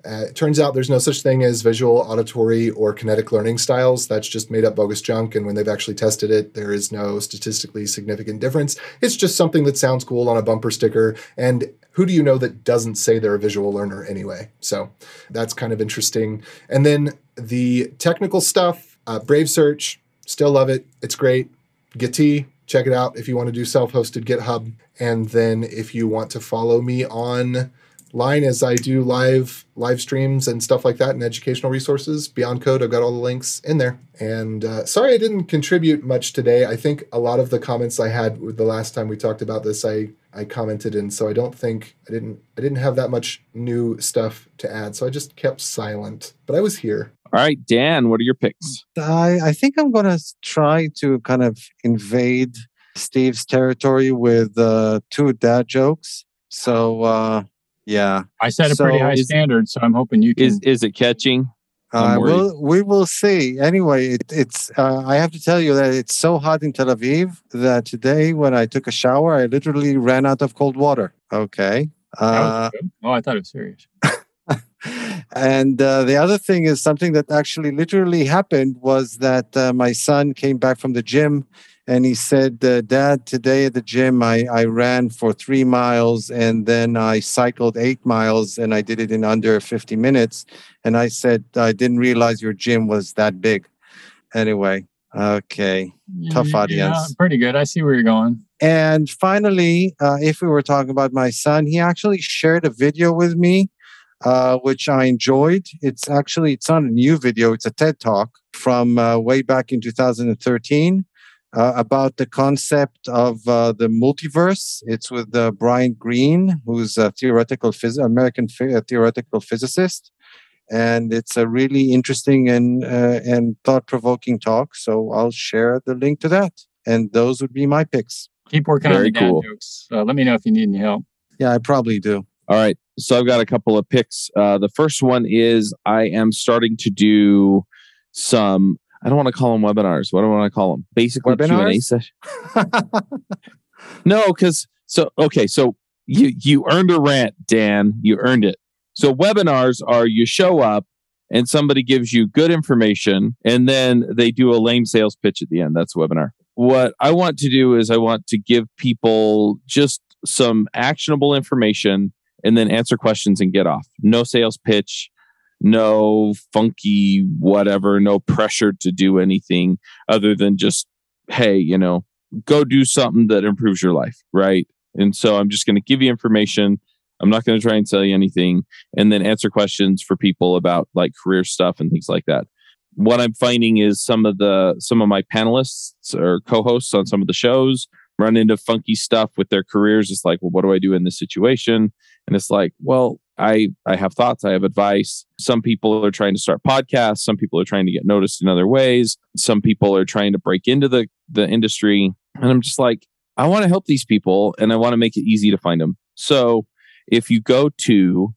[0.06, 4.08] Uh, it turns out there's no such thing as visual, auditory, or kinetic learning styles.
[4.08, 5.36] That's just made up bogus junk.
[5.36, 8.78] And when they've actually tested it, there is no statistically significant difference.
[9.02, 11.16] It's just something that sounds cool on a bumper sticker.
[11.36, 14.50] And who do you know that doesn't say they're a visual learner anyway?
[14.62, 14.92] So
[15.30, 16.44] that's kind of interesting.
[16.70, 20.86] And then the technical stuff, uh, Brave Search, still love it.
[21.02, 21.50] It's great.
[21.98, 24.72] Gitea, check it out if you want to do self-hosted GitHub.
[24.98, 27.72] And then if you want to follow me on
[28.14, 32.28] line as I do live live streams and stuff like that and educational resources.
[32.28, 34.00] Beyond Code, I've got all the links in there.
[34.20, 36.66] And uh, sorry I didn't contribute much today.
[36.66, 39.64] I think a lot of the comments I had the last time we talked about
[39.64, 43.10] this, I I commented in, so I don't think I didn't I didn't have that
[43.10, 44.96] much new stuff to add.
[44.96, 46.34] So I just kept silent.
[46.46, 47.14] But I was here.
[47.32, 48.86] All right, Dan, what are your picks?
[48.98, 52.56] I, I think I'm going to try to kind of invade
[52.96, 56.26] Steve's territory with uh, two dad jokes.
[56.50, 57.44] So uh,
[57.90, 60.46] yeah, I set a pretty high is- standard, so I'm hoping you can.
[60.46, 61.50] Is is it catching?
[61.92, 63.60] I'm Uh, we'll, we will see.
[63.60, 64.70] Anyway, it, it's.
[64.78, 68.34] Uh, I have to tell you that it's so hot in Tel Aviv that today,
[68.34, 71.16] when I took a shower, I literally ran out of cold water.
[71.34, 71.90] Okay.
[72.20, 72.70] Uh,
[73.04, 73.88] oh, I thought it was serious.
[75.36, 79.92] and uh, the other thing is something that actually literally happened was that uh, my
[79.92, 81.46] son came back from the gym
[81.90, 86.30] and he said, uh, Dad, today at the gym, I, I ran for three miles
[86.30, 90.46] and then I cycled eight miles and I did it in under 50 minutes.
[90.84, 93.68] And I said, I didn't realize your gym was that big.
[94.36, 94.86] Anyway,
[95.18, 95.92] okay.
[96.30, 96.96] Tough audience.
[96.96, 97.56] Yeah, pretty good.
[97.56, 98.46] I see where you're going.
[98.62, 103.12] And finally, uh, if we were talking about my son, he actually shared a video
[103.12, 103.72] with me,
[104.24, 105.66] uh, which I enjoyed.
[105.82, 109.72] It's actually it's not a new video; it's a TED talk from uh, way back
[109.72, 111.06] in 2013
[111.56, 114.82] uh, about the concept of uh, the multiverse.
[114.86, 120.12] It's with uh, Brian Greene, who's a theoretical phys- American phy- uh, theoretical physicist.
[120.72, 124.76] And it's a really interesting and uh, and thought provoking talk.
[124.76, 126.54] So I'll share the link to that.
[126.86, 128.30] And those would be my picks.
[128.50, 129.42] Keep working on Very the dad cool.
[129.42, 129.88] jokes.
[129.92, 131.04] Uh, let me know if you need any help.
[131.40, 132.26] Yeah, I probably do.
[132.48, 132.78] All right.
[133.00, 134.30] So I've got a couple of picks.
[134.36, 137.64] Uh, the first one is I am starting to do
[138.12, 138.78] some.
[139.04, 140.12] I don't want to call them webinars.
[140.12, 140.86] What do I want to call them?
[140.94, 141.84] Basically, Q and A Webinars?
[141.84, 142.14] session.
[144.06, 145.48] No, because so okay.
[145.48, 147.94] So you you earned a rant, Dan.
[148.02, 148.58] You earned it.
[148.94, 150.86] So webinars are you show up
[151.32, 155.50] and somebody gives you good information, and then they do a lame sales pitch at
[155.50, 155.76] the end.
[155.76, 156.32] That's a webinar.
[156.56, 162.12] What I want to do is I want to give people just some actionable information
[162.44, 163.88] and then answer questions and get off.
[164.02, 165.10] No sales pitch,
[165.62, 169.78] no funky whatever, no pressure to do anything
[170.08, 170.88] other than just,
[171.28, 172.06] hey, you know,
[172.46, 174.68] go do something that improves your life, right?
[174.96, 176.80] And so I'm just going to give you information.
[177.22, 178.64] I'm not going to try and sell you anything
[178.96, 182.46] and then answer questions for people about like career stuff and things like that.
[182.96, 187.22] What I'm finding is some of the some of my panelists or co-hosts on some
[187.22, 187.88] of the shows
[188.18, 190.12] run into funky stuff with their careers.
[190.12, 191.94] It's like, well, what do I do in this situation?
[192.28, 195.26] And it's like, well, I I have thoughts, I have advice.
[195.40, 198.48] Some people are trying to start podcasts, some people are trying to get noticed in
[198.48, 202.12] other ways, some people are trying to break into the the industry.
[202.36, 203.08] And I'm just like,
[203.38, 205.80] I want to help these people and I want to make it easy to find
[205.80, 205.98] them.
[206.16, 206.66] So
[207.08, 208.34] if you go to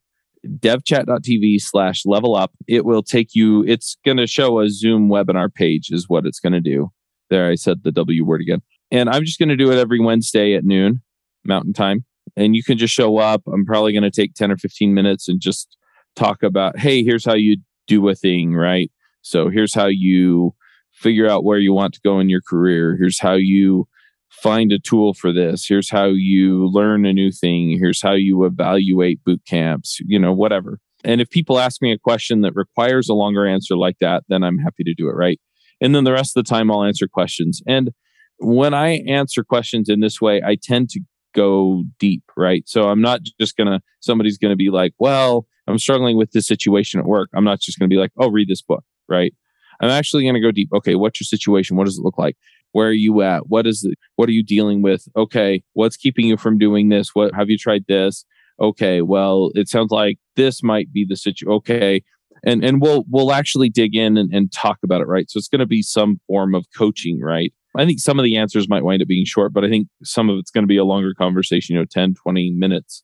[0.47, 5.53] devchat.tv slash level up, it will take you, it's going to show a Zoom webinar
[5.53, 6.91] page, is what it's going to do.
[7.31, 8.63] There, I said the W word again.
[8.91, 11.03] And I'm just going to do it every Wednesday at noon,
[11.45, 12.05] Mountain Time.
[12.37, 13.43] And you can just show up.
[13.47, 15.77] I'm probably going to take 10 or 15 minutes and just
[16.17, 18.91] talk about, hey, here's how you do a thing, right?
[19.23, 20.55] So here's how you
[20.93, 22.97] figure out where you want to go in your career.
[22.99, 23.87] Here's how you
[24.31, 25.67] find a tool for this.
[25.67, 27.79] Here's how you learn a new thing.
[27.79, 30.79] Here's how you evaluate boot camps, you know, whatever.
[31.05, 34.43] And if people ask me a question that requires a longer answer like that, then
[34.43, 35.41] I'm happy to do it, right?
[35.81, 37.61] And then the rest of the time I'll answer questions.
[37.67, 37.91] And
[38.39, 41.01] when I answer questions in this way, I tend to
[41.33, 42.63] go deep, right?
[42.67, 46.33] So I'm not just going to, somebody's going to be like, well, I'm struggling with
[46.33, 47.31] this situation at work.
[47.35, 49.35] I'm not just going to be like, oh, read this book, right?
[49.81, 50.71] I'm actually going to go deep.
[50.73, 51.77] Okay, what's your situation?
[51.77, 52.37] What does it look like?
[52.73, 53.49] Where are you at?
[53.49, 53.99] What is it?
[54.17, 55.07] What are you dealing with?
[55.17, 57.15] Okay, what's keeping you from doing this?
[57.15, 58.25] What have you tried this?
[58.61, 61.53] Okay, well, it sounds like this might be the situation.
[61.53, 62.03] Okay,
[62.45, 65.31] and and we'll we'll actually dig in and, and talk about it, right?
[65.31, 67.53] So it's going to be some form of coaching, right?
[67.77, 70.29] I think some of the answers might wind up being short, but I think some
[70.29, 73.03] of it's going to be a longer conversation, you know, 10, 20 minutes.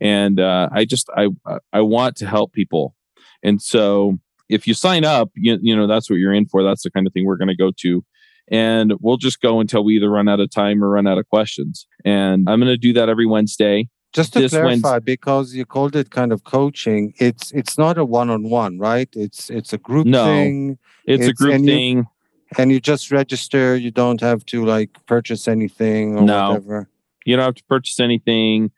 [0.00, 1.28] And uh, I just I
[1.72, 2.96] I want to help people,
[3.44, 4.18] and so
[4.48, 6.64] if you sign up, you, you know that's what you're in for.
[6.64, 8.04] That's the kind of thing we're going to go to,
[8.50, 11.28] and we'll just go until we either run out of time or run out of
[11.28, 11.86] questions.
[12.04, 13.88] And I'm going to do that every Wednesday.
[14.12, 18.04] Just to This clarify, because you called it kind of coaching, it's it's not a
[18.04, 19.08] one-on-one, right?
[19.14, 20.24] It's it's a group No.
[20.24, 22.06] thing, It's, a group and you- thing.
[22.58, 23.76] And you just register.
[23.76, 26.48] You don't have to like purchase anything or No.
[26.48, 26.88] whatever.
[27.26, 28.70] You don't have to purchase anything.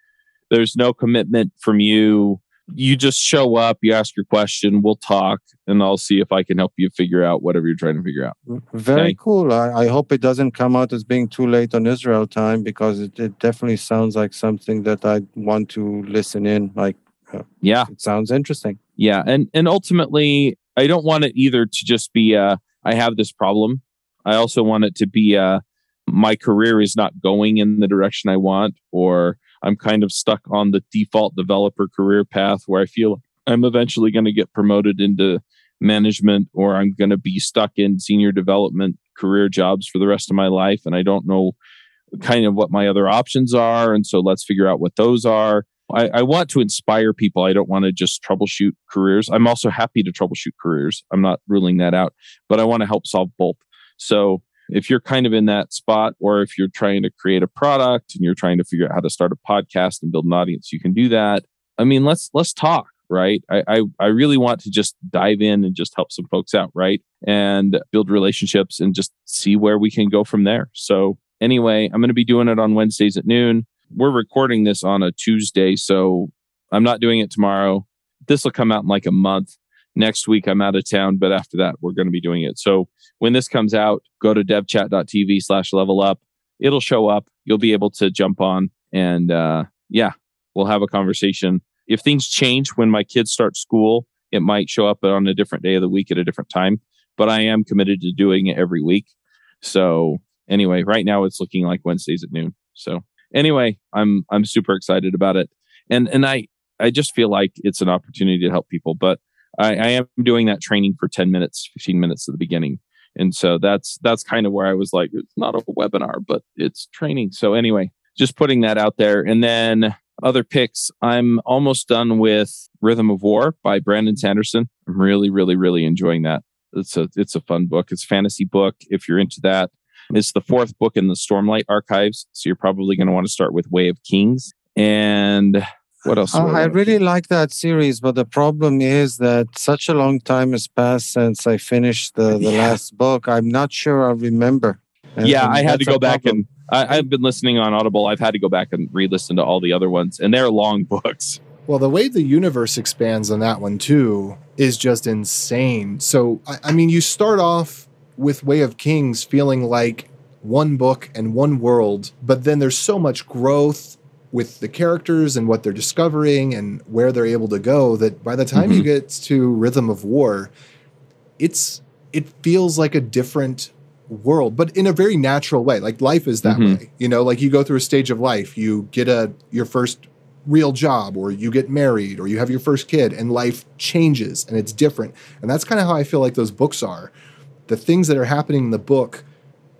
[0.50, 2.40] There's no commitment from you
[2.74, 5.38] you just show up, you ask your question, we'll talk,
[5.68, 8.24] and I'll see if I can help you figure out whatever you're trying to figure
[8.24, 8.36] out.
[8.74, 9.16] Very Okay.
[9.20, 9.52] cool.
[9.52, 12.98] I, I hope it doesn't come out as being too late on Israel time because
[12.98, 16.72] it, it definitely sounds like something that I want to listen in.
[16.74, 16.96] Like
[17.60, 17.84] Yeah.
[17.88, 18.80] it sounds interesting.
[18.96, 22.56] Yeah, and and ultimately, I don't want it either to just be uh,
[22.86, 23.82] I have this problem.
[24.24, 25.60] I also want it to be uh,
[26.06, 30.42] my career is not going in the direction I want, or I'm kind of stuck
[30.50, 35.00] on the default developer career path where I feel I'm eventually going to get promoted
[35.00, 35.40] into
[35.80, 40.30] management, or I'm going to be stuck in senior development career jobs for the rest
[40.30, 41.52] of my life, and I don't know
[42.20, 45.64] kind of what my other options are, and so let's figure out what those are.
[45.94, 47.44] I, I want to inspire people.
[47.44, 49.28] I don't want to just troubleshoot careers.
[49.30, 51.04] I'm also happy to troubleshoot careers.
[51.12, 52.14] I'm not ruling that out,
[52.48, 53.56] but I want to help solve both.
[53.96, 57.46] So if you're kind of in that spot, or if you're trying to create a
[57.46, 60.32] product and you're trying to figure out how to start a podcast and build an
[60.32, 61.44] audience, you can do that.
[61.78, 63.42] I mean, let's let's talk, right?
[63.48, 66.70] I I, I really want to just dive in and just help some folks out,
[66.74, 67.00] right?
[67.26, 70.68] And build relationships and just see where we can go from there.
[70.72, 74.82] So anyway, I'm going to be doing it on Wednesdays at noon we're recording this
[74.82, 76.28] on a Tuesday, so
[76.72, 77.86] I'm not doing it tomorrow.
[78.26, 79.56] This will come out in like a month.
[79.94, 82.58] Next week, I'm out of town, but after that, we're going to be doing it.
[82.58, 82.88] So
[83.18, 86.20] when this comes out, go to devchat.tv slash level up.
[86.60, 87.28] It'll show up.
[87.44, 90.12] You'll be able to jump on and, uh, yeah,
[90.54, 91.62] we'll have a conversation.
[91.86, 95.64] If things change when my kids start school, it might show up on a different
[95.64, 96.80] day of the week at a different time,
[97.16, 99.06] but I am committed to doing it every week.
[99.62, 100.18] So
[100.48, 102.54] anyway, right now it's looking like Wednesdays at noon.
[102.74, 103.00] So
[103.34, 105.50] anyway, I'm I'm super excited about it,
[105.90, 106.46] and and I
[106.80, 108.94] I just feel like it's an opportunity to help people.
[108.94, 109.20] But
[109.58, 112.78] I, I am doing that training for ten minutes, fifteen minutes at the beginning,
[113.16, 116.42] and so that's that's kind of where I was like, it's not a webinar, but
[116.56, 117.32] it's training.
[117.32, 120.90] So anyway, just putting that out there, and then other picks.
[121.02, 124.68] I'm almost done with Rhythm of War by Brandon Sanderson.
[124.88, 126.42] I'm really, really, really enjoying that.
[126.72, 127.88] It's a it's a fun book.
[127.90, 128.76] It's a fantasy book.
[128.88, 129.70] If you're into that,
[130.12, 132.26] it's the fourth book in the Stormlight archives.
[132.32, 134.52] So you're probably going to want to start with Way of Kings.
[134.76, 135.66] And
[136.04, 136.32] what else?
[136.32, 137.02] do Uh, I really pick?
[137.02, 141.46] like that series, but the problem is that such a long time has passed since
[141.46, 142.68] I finished the, the Yeah.
[142.68, 143.26] last book.
[143.28, 144.78] I'm not sure I remember.
[145.16, 146.46] And- Yeah, and I had to go back problem.
[146.70, 148.06] and I, I've been listening on Audible.
[148.06, 150.84] I've had to go back and re-listen to all the other ones, and they're long
[150.96, 151.40] books.
[151.66, 155.98] Well, the way the universe expands on that one too is just insane.
[156.00, 157.85] So, I, I mean, you start off
[158.16, 160.08] with Way of Kings feeling like
[160.42, 163.96] one book and one world, but then there's so much growth
[164.32, 168.36] with the characters and what they're discovering and where they're able to go that by
[168.36, 170.50] the time you get to Rhythm of War,
[171.38, 171.82] it's
[172.12, 173.72] it feels like a different
[174.08, 175.80] world, but in a very natural way.
[175.80, 176.78] Like life is that Mhm.
[176.78, 176.90] way.
[176.98, 180.06] You know, like you go through a stage of life, you get a your first
[180.46, 184.46] real job or you get married or you have your first kid and life changes
[184.48, 185.12] and it's different.
[185.42, 187.10] And that's kind of how I feel like those books are.
[187.66, 189.24] The things that are happening in the book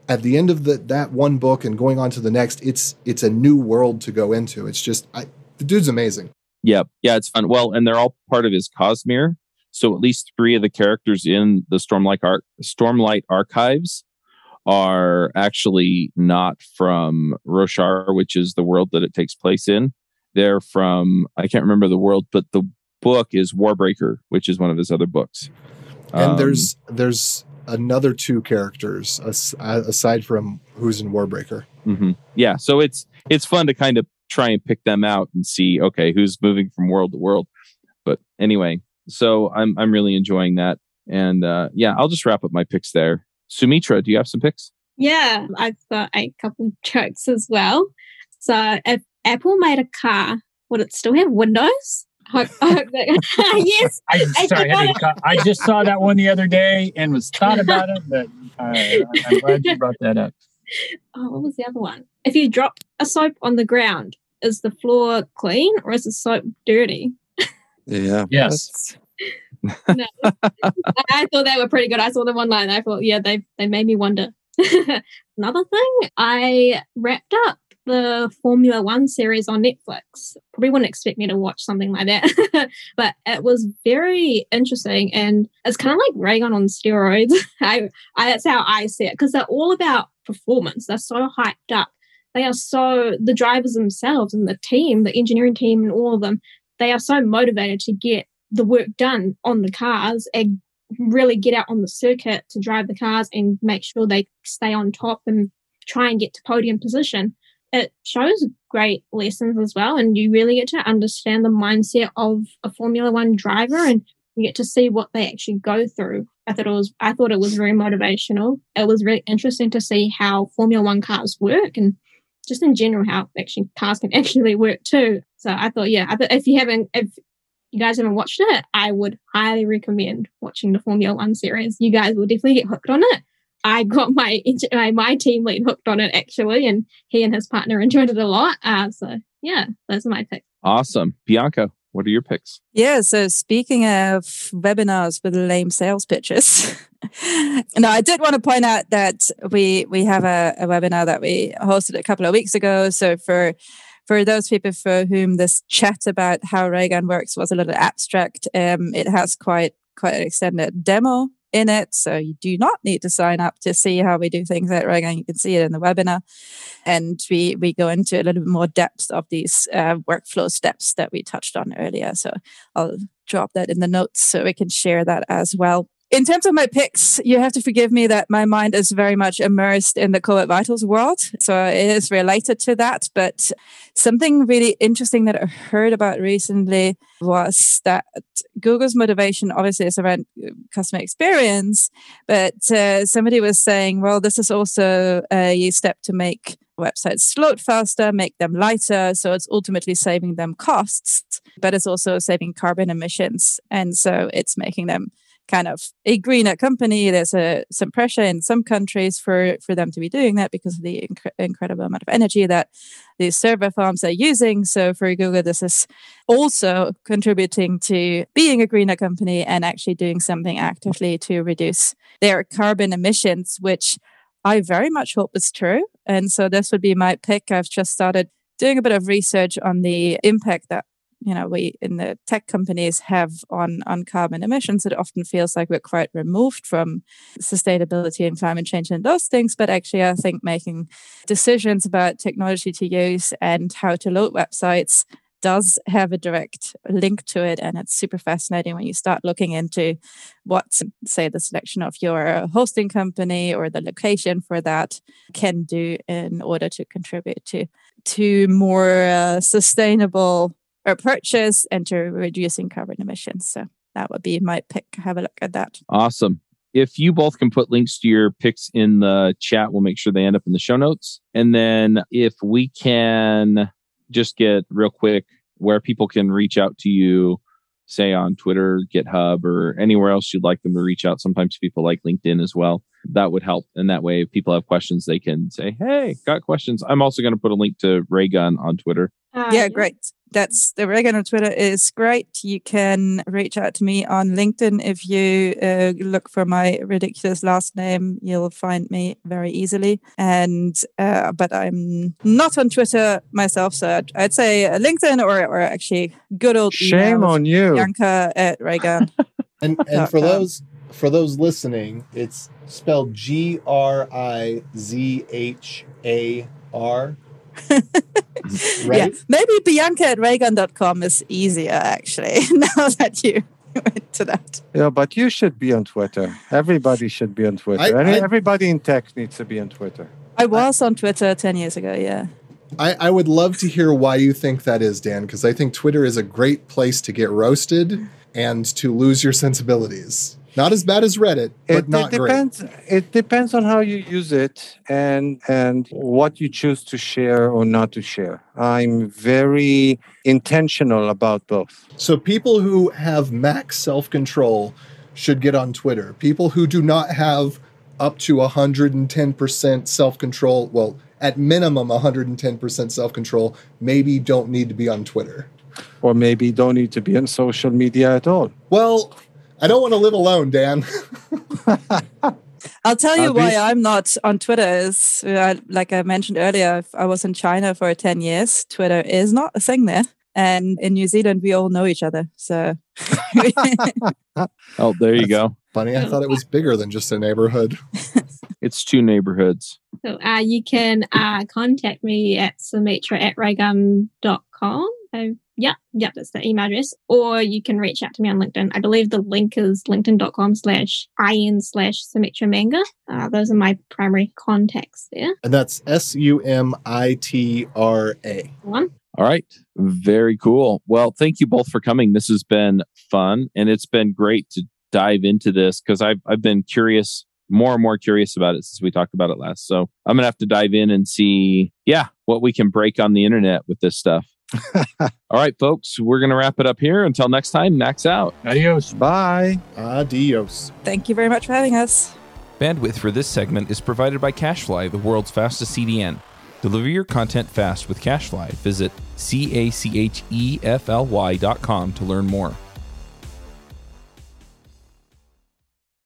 [0.09, 2.97] at the end of the, that one book and going on to the next, it's
[3.05, 4.67] it's a new world to go into.
[4.67, 5.27] It's just I,
[5.59, 6.31] the dude's amazing.
[6.63, 7.49] Yeah, yeah, it's fun.
[7.49, 9.37] Well, and they're all part of his Cosmere.
[9.71, 14.05] So at least three of the characters in the Stormlight Arc Stormlight archives
[14.65, 19.93] are actually not from Roshar, which is the world that it takes place in.
[20.35, 22.63] They're from I can't remember the world, but the
[23.03, 25.51] book is Warbreaker, which is one of his other books.
[26.12, 31.65] And Um, there's there's another two characters as, aside from who's in Warbreaker.
[31.85, 35.45] hmm Yeah, so it's it's fun to kind of try and pick them out and
[35.47, 37.47] see okay who's moving from world to world.
[38.05, 40.78] But anyway, so I'm I'm really enjoying that,
[41.09, 43.27] and uh, yeah, I'll just wrap up my picks there.
[43.49, 44.73] Sumitra, do you have some picks?
[44.97, 47.87] Yeah, I've got a couple jokes as well.
[48.39, 50.39] So if Apple made a car,
[50.70, 52.07] would it still have windows?
[52.32, 54.01] I hope, I hope that, yes.
[54.11, 57.31] I, I sorry, I, didn't I just saw that one the other day and was
[57.31, 58.27] thought about it, but
[58.59, 60.35] uh, I'm glad you brought that up.
[61.15, 62.05] Oh, what was the other one?
[62.24, 66.12] If you drop a soap on the ground, is the floor clean or is the
[66.12, 67.12] soap dirty?
[67.86, 68.27] Yeah.
[68.31, 68.97] Yes.
[69.89, 70.05] No.
[70.23, 71.98] I thought they were pretty good.
[71.98, 72.70] I saw them online.
[72.70, 74.28] I thought, yeah, they they made me wonder.
[75.36, 80.37] Another thing, I wrapped up the Formula One series on Netflix.
[80.53, 85.49] Probably wouldn't expect me to watch something like that, but it was very interesting and
[85.65, 87.33] it's kind of like Raygun on steroids.
[87.61, 90.87] I, I that's how I see it because they're all about performance.
[90.87, 91.89] They're so hyped up.
[92.35, 96.21] They are so the drivers themselves and the team, the engineering team, and all of
[96.21, 96.41] them.
[96.79, 100.61] They are so motivated to get the work done on the cars and
[100.99, 104.73] really get out on the circuit to drive the cars and make sure they stay
[104.73, 105.51] on top and
[105.87, 107.35] try and get to podium position.
[107.73, 109.97] It shows great lessons as well.
[109.97, 114.03] And you really get to understand the mindset of a Formula One driver and
[114.37, 116.27] you get to see what they actually go through.
[116.47, 118.61] I thought it was I thought it was very motivational.
[118.75, 121.97] It was really interesting to see how Formula One cars work and
[122.47, 125.23] just in general how actually cars can actually work too.
[125.37, 127.11] So I thought, yeah, I if you haven't if
[127.73, 131.77] you guys haven't watched it, I would highly recommend watching the Formula One series.
[131.81, 133.23] You guys will definitely get hooked on it.
[133.67, 134.41] I got my
[134.95, 138.27] my team lead hooked on it actually, and he and his partner enjoyed it a
[138.27, 138.59] lot.
[138.63, 140.47] Uh, so yeah, those are my picks.
[140.63, 141.73] Awesome, Bianca.
[141.91, 142.61] What are your picks?
[142.73, 144.23] Yeah, so speaking of
[144.53, 146.77] webinars with lame sales pitches,
[147.77, 151.21] now I did want to point out that we we have a, a webinar that
[151.21, 152.91] we hosted a couple of weeks ago.
[152.91, 153.55] So for
[154.07, 158.47] for those people for whom this chat about how Raygun works was a little abstract,
[158.55, 161.95] um, it has quite quite an extended demo in it.
[161.95, 164.87] So you do not need to sign up to see how we do things at
[164.87, 165.16] Raygun.
[165.16, 166.20] You can see it in the webinar.
[166.85, 170.95] And we, we go into a little bit more depth of these uh, workflow steps
[170.95, 172.15] that we touched on earlier.
[172.15, 172.31] So
[172.74, 176.47] I'll drop that in the notes so we can share that as well in terms
[176.47, 179.97] of my picks, you have to forgive me that my mind is very much immersed
[179.97, 181.19] in the Core Web Vitals world.
[181.41, 183.09] So it is related to that.
[183.12, 183.51] But
[183.95, 188.05] something really interesting that I heard about recently was that
[188.61, 191.91] Google's motivation obviously is around uh, customer experience.
[192.28, 197.61] But uh, somebody was saying, well, this is also a step to make websites load
[197.61, 199.12] faster, make them lighter.
[199.15, 203.59] So it's ultimately saving them costs, but it's also saving carbon emissions.
[203.73, 205.11] And so it's making them
[205.48, 207.10] kind of a greener company.
[207.10, 210.77] There's a, some pressure in some countries for, for them to be doing that because
[210.77, 212.68] of the inc- incredible amount of energy that
[213.18, 214.64] these server farms are using.
[214.64, 215.86] So for Google, this is
[216.27, 222.44] also contributing to being a greener company and actually doing something actively to reduce their
[222.44, 223.98] carbon emissions, which
[224.44, 225.86] I very much hope is true.
[226.05, 227.51] And so this would be my pick.
[227.51, 228.28] I've just started
[228.59, 230.85] doing a bit of research on the impact that
[231.21, 235.57] you know we in the tech companies have on on carbon emissions it often feels
[235.57, 237.03] like we're quite removed from
[237.41, 239.57] sustainability and climate change and those things.
[239.57, 240.89] But actually i think making
[241.27, 245.05] decisions about technology to use and how to load websites
[245.43, 247.61] does have a direct link to it.
[247.61, 249.97] And it's super fascinating when you start looking into
[250.45, 255.01] what say the selection of your hosting company or the location for that
[255.35, 257.67] can do in order to contribute to
[258.05, 260.55] to more uh, sustainable
[260.87, 263.49] approaches and to reducing carbon emissions.
[263.49, 264.87] So that would be my pick.
[264.97, 265.81] Have a look at that.
[265.89, 266.41] Awesome.
[266.73, 270.13] If you both can put links to your picks in the chat, we'll make sure
[270.13, 271.21] they end up in the show notes.
[271.35, 273.71] And then if we can
[274.11, 275.25] just get real quick
[275.57, 277.39] where people can reach out to you,
[277.87, 281.21] say on Twitter, GitHub, or anywhere else you'd like them to reach out.
[281.21, 282.83] Sometimes people like LinkedIn as well.
[283.11, 283.65] That would help.
[283.75, 286.83] And that way, if people have questions, they can say, Hey, got questions.
[286.87, 289.11] I'm also going to put a link to Raygun on Twitter.
[289.33, 289.97] Uh, yeah, great
[290.32, 292.28] that's the Raygun on Twitter is great.
[292.43, 294.85] You can reach out to me on LinkedIn.
[294.85, 300.01] If you uh, look for my ridiculous last name, you'll find me very easily.
[300.19, 305.61] And uh, but I'm not on Twitter myself, so I'd, I'd say LinkedIn or or
[305.61, 309.11] actually good old shame on you, Bianca at Raygun.
[309.62, 316.48] and and for those for those listening, it's spelled G R I Z H A
[316.73, 317.16] R
[317.70, 317.83] right?
[318.87, 323.43] Yeah, maybe Bianca at raygun.com is easier actually, now that you
[323.74, 324.61] went to that.
[324.73, 326.37] Yeah, but you should be on Twitter.
[326.51, 327.83] Everybody should be on Twitter.
[327.83, 330.09] I, I, Everybody in tech needs to be on Twitter.
[330.37, 332.27] I was on Twitter 10 years ago, yeah.
[332.78, 335.73] I, I would love to hear why you think that is, Dan, because I think
[335.73, 340.36] Twitter is a great place to get roasted and to lose your sensibilities.
[340.57, 342.73] Not as bad as Reddit, but it, not it depends, great.
[342.89, 347.65] It depends on how you use it and and what you choose to share or
[347.66, 348.43] not to share.
[348.57, 351.87] I'm very intentional about both.
[351.97, 354.74] So people who have max self-control
[355.12, 356.15] should get on Twitter.
[356.15, 357.61] People who do not have
[357.99, 365.05] up to 110% self-control, well, at minimum 110% self-control, maybe don't need to be on
[365.05, 365.49] Twitter.
[366.03, 368.51] Or maybe don't need to be on social media at all.
[368.70, 369.16] Well,
[369.61, 370.85] I don't want to live alone, Dan.
[372.85, 374.66] I'll tell you why I'm not on Twitter.
[374.66, 378.65] Is uh, like I mentioned earlier, I was in China for ten years.
[378.65, 380.05] Twitter is not a thing there,
[380.35, 382.28] and in New Zealand, we all know each other.
[382.37, 382.77] So,
[384.78, 385.57] oh, there you go.
[385.73, 387.78] Funny, I thought it was bigger than just a neighborhood.
[388.61, 389.81] it's two neighborhoods.
[390.05, 394.89] So, uh, you can uh, contact me at sumitra at raygun.com.
[395.12, 396.93] I Yeah, yeah, that's the email address.
[397.09, 398.73] Or you can reach out to me on LinkedIn.
[398.74, 402.83] I believe the link is linkedin.com slash in slash Sumitra Manga.
[403.11, 405.35] Uh, those are my primary contacts there.
[405.43, 408.51] And that's S U M I T R A.
[408.62, 408.91] One.
[409.19, 409.47] All right.
[409.77, 410.83] Very cool.
[410.87, 412.12] Well, thank you both for coming.
[412.12, 414.62] This has been fun and it's been great to
[414.93, 418.83] dive into this because I've, I've been curious, more and more curious about it since
[418.83, 419.66] we talked about it last.
[419.66, 423.01] So I'm going to have to dive in and see, yeah, what we can break
[423.01, 424.27] on the internet with this stuff.
[425.01, 427.05] All right, folks, we're going to wrap it up here.
[427.05, 428.35] Until next time, Max out.
[428.44, 428.93] Adios.
[428.93, 429.59] Bye.
[429.77, 430.73] Adios.
[430.85, 432.14] Thank you very much for having us.
[432.60, 436.20] Bandwidth for this segment is provided by CacheFly, the world's fastest CDN.
[436.62, 438.51] Deliver your content fast with CacheFly.
[438.52, 442.55] Visit C A C H E F L Y dot com to learn more.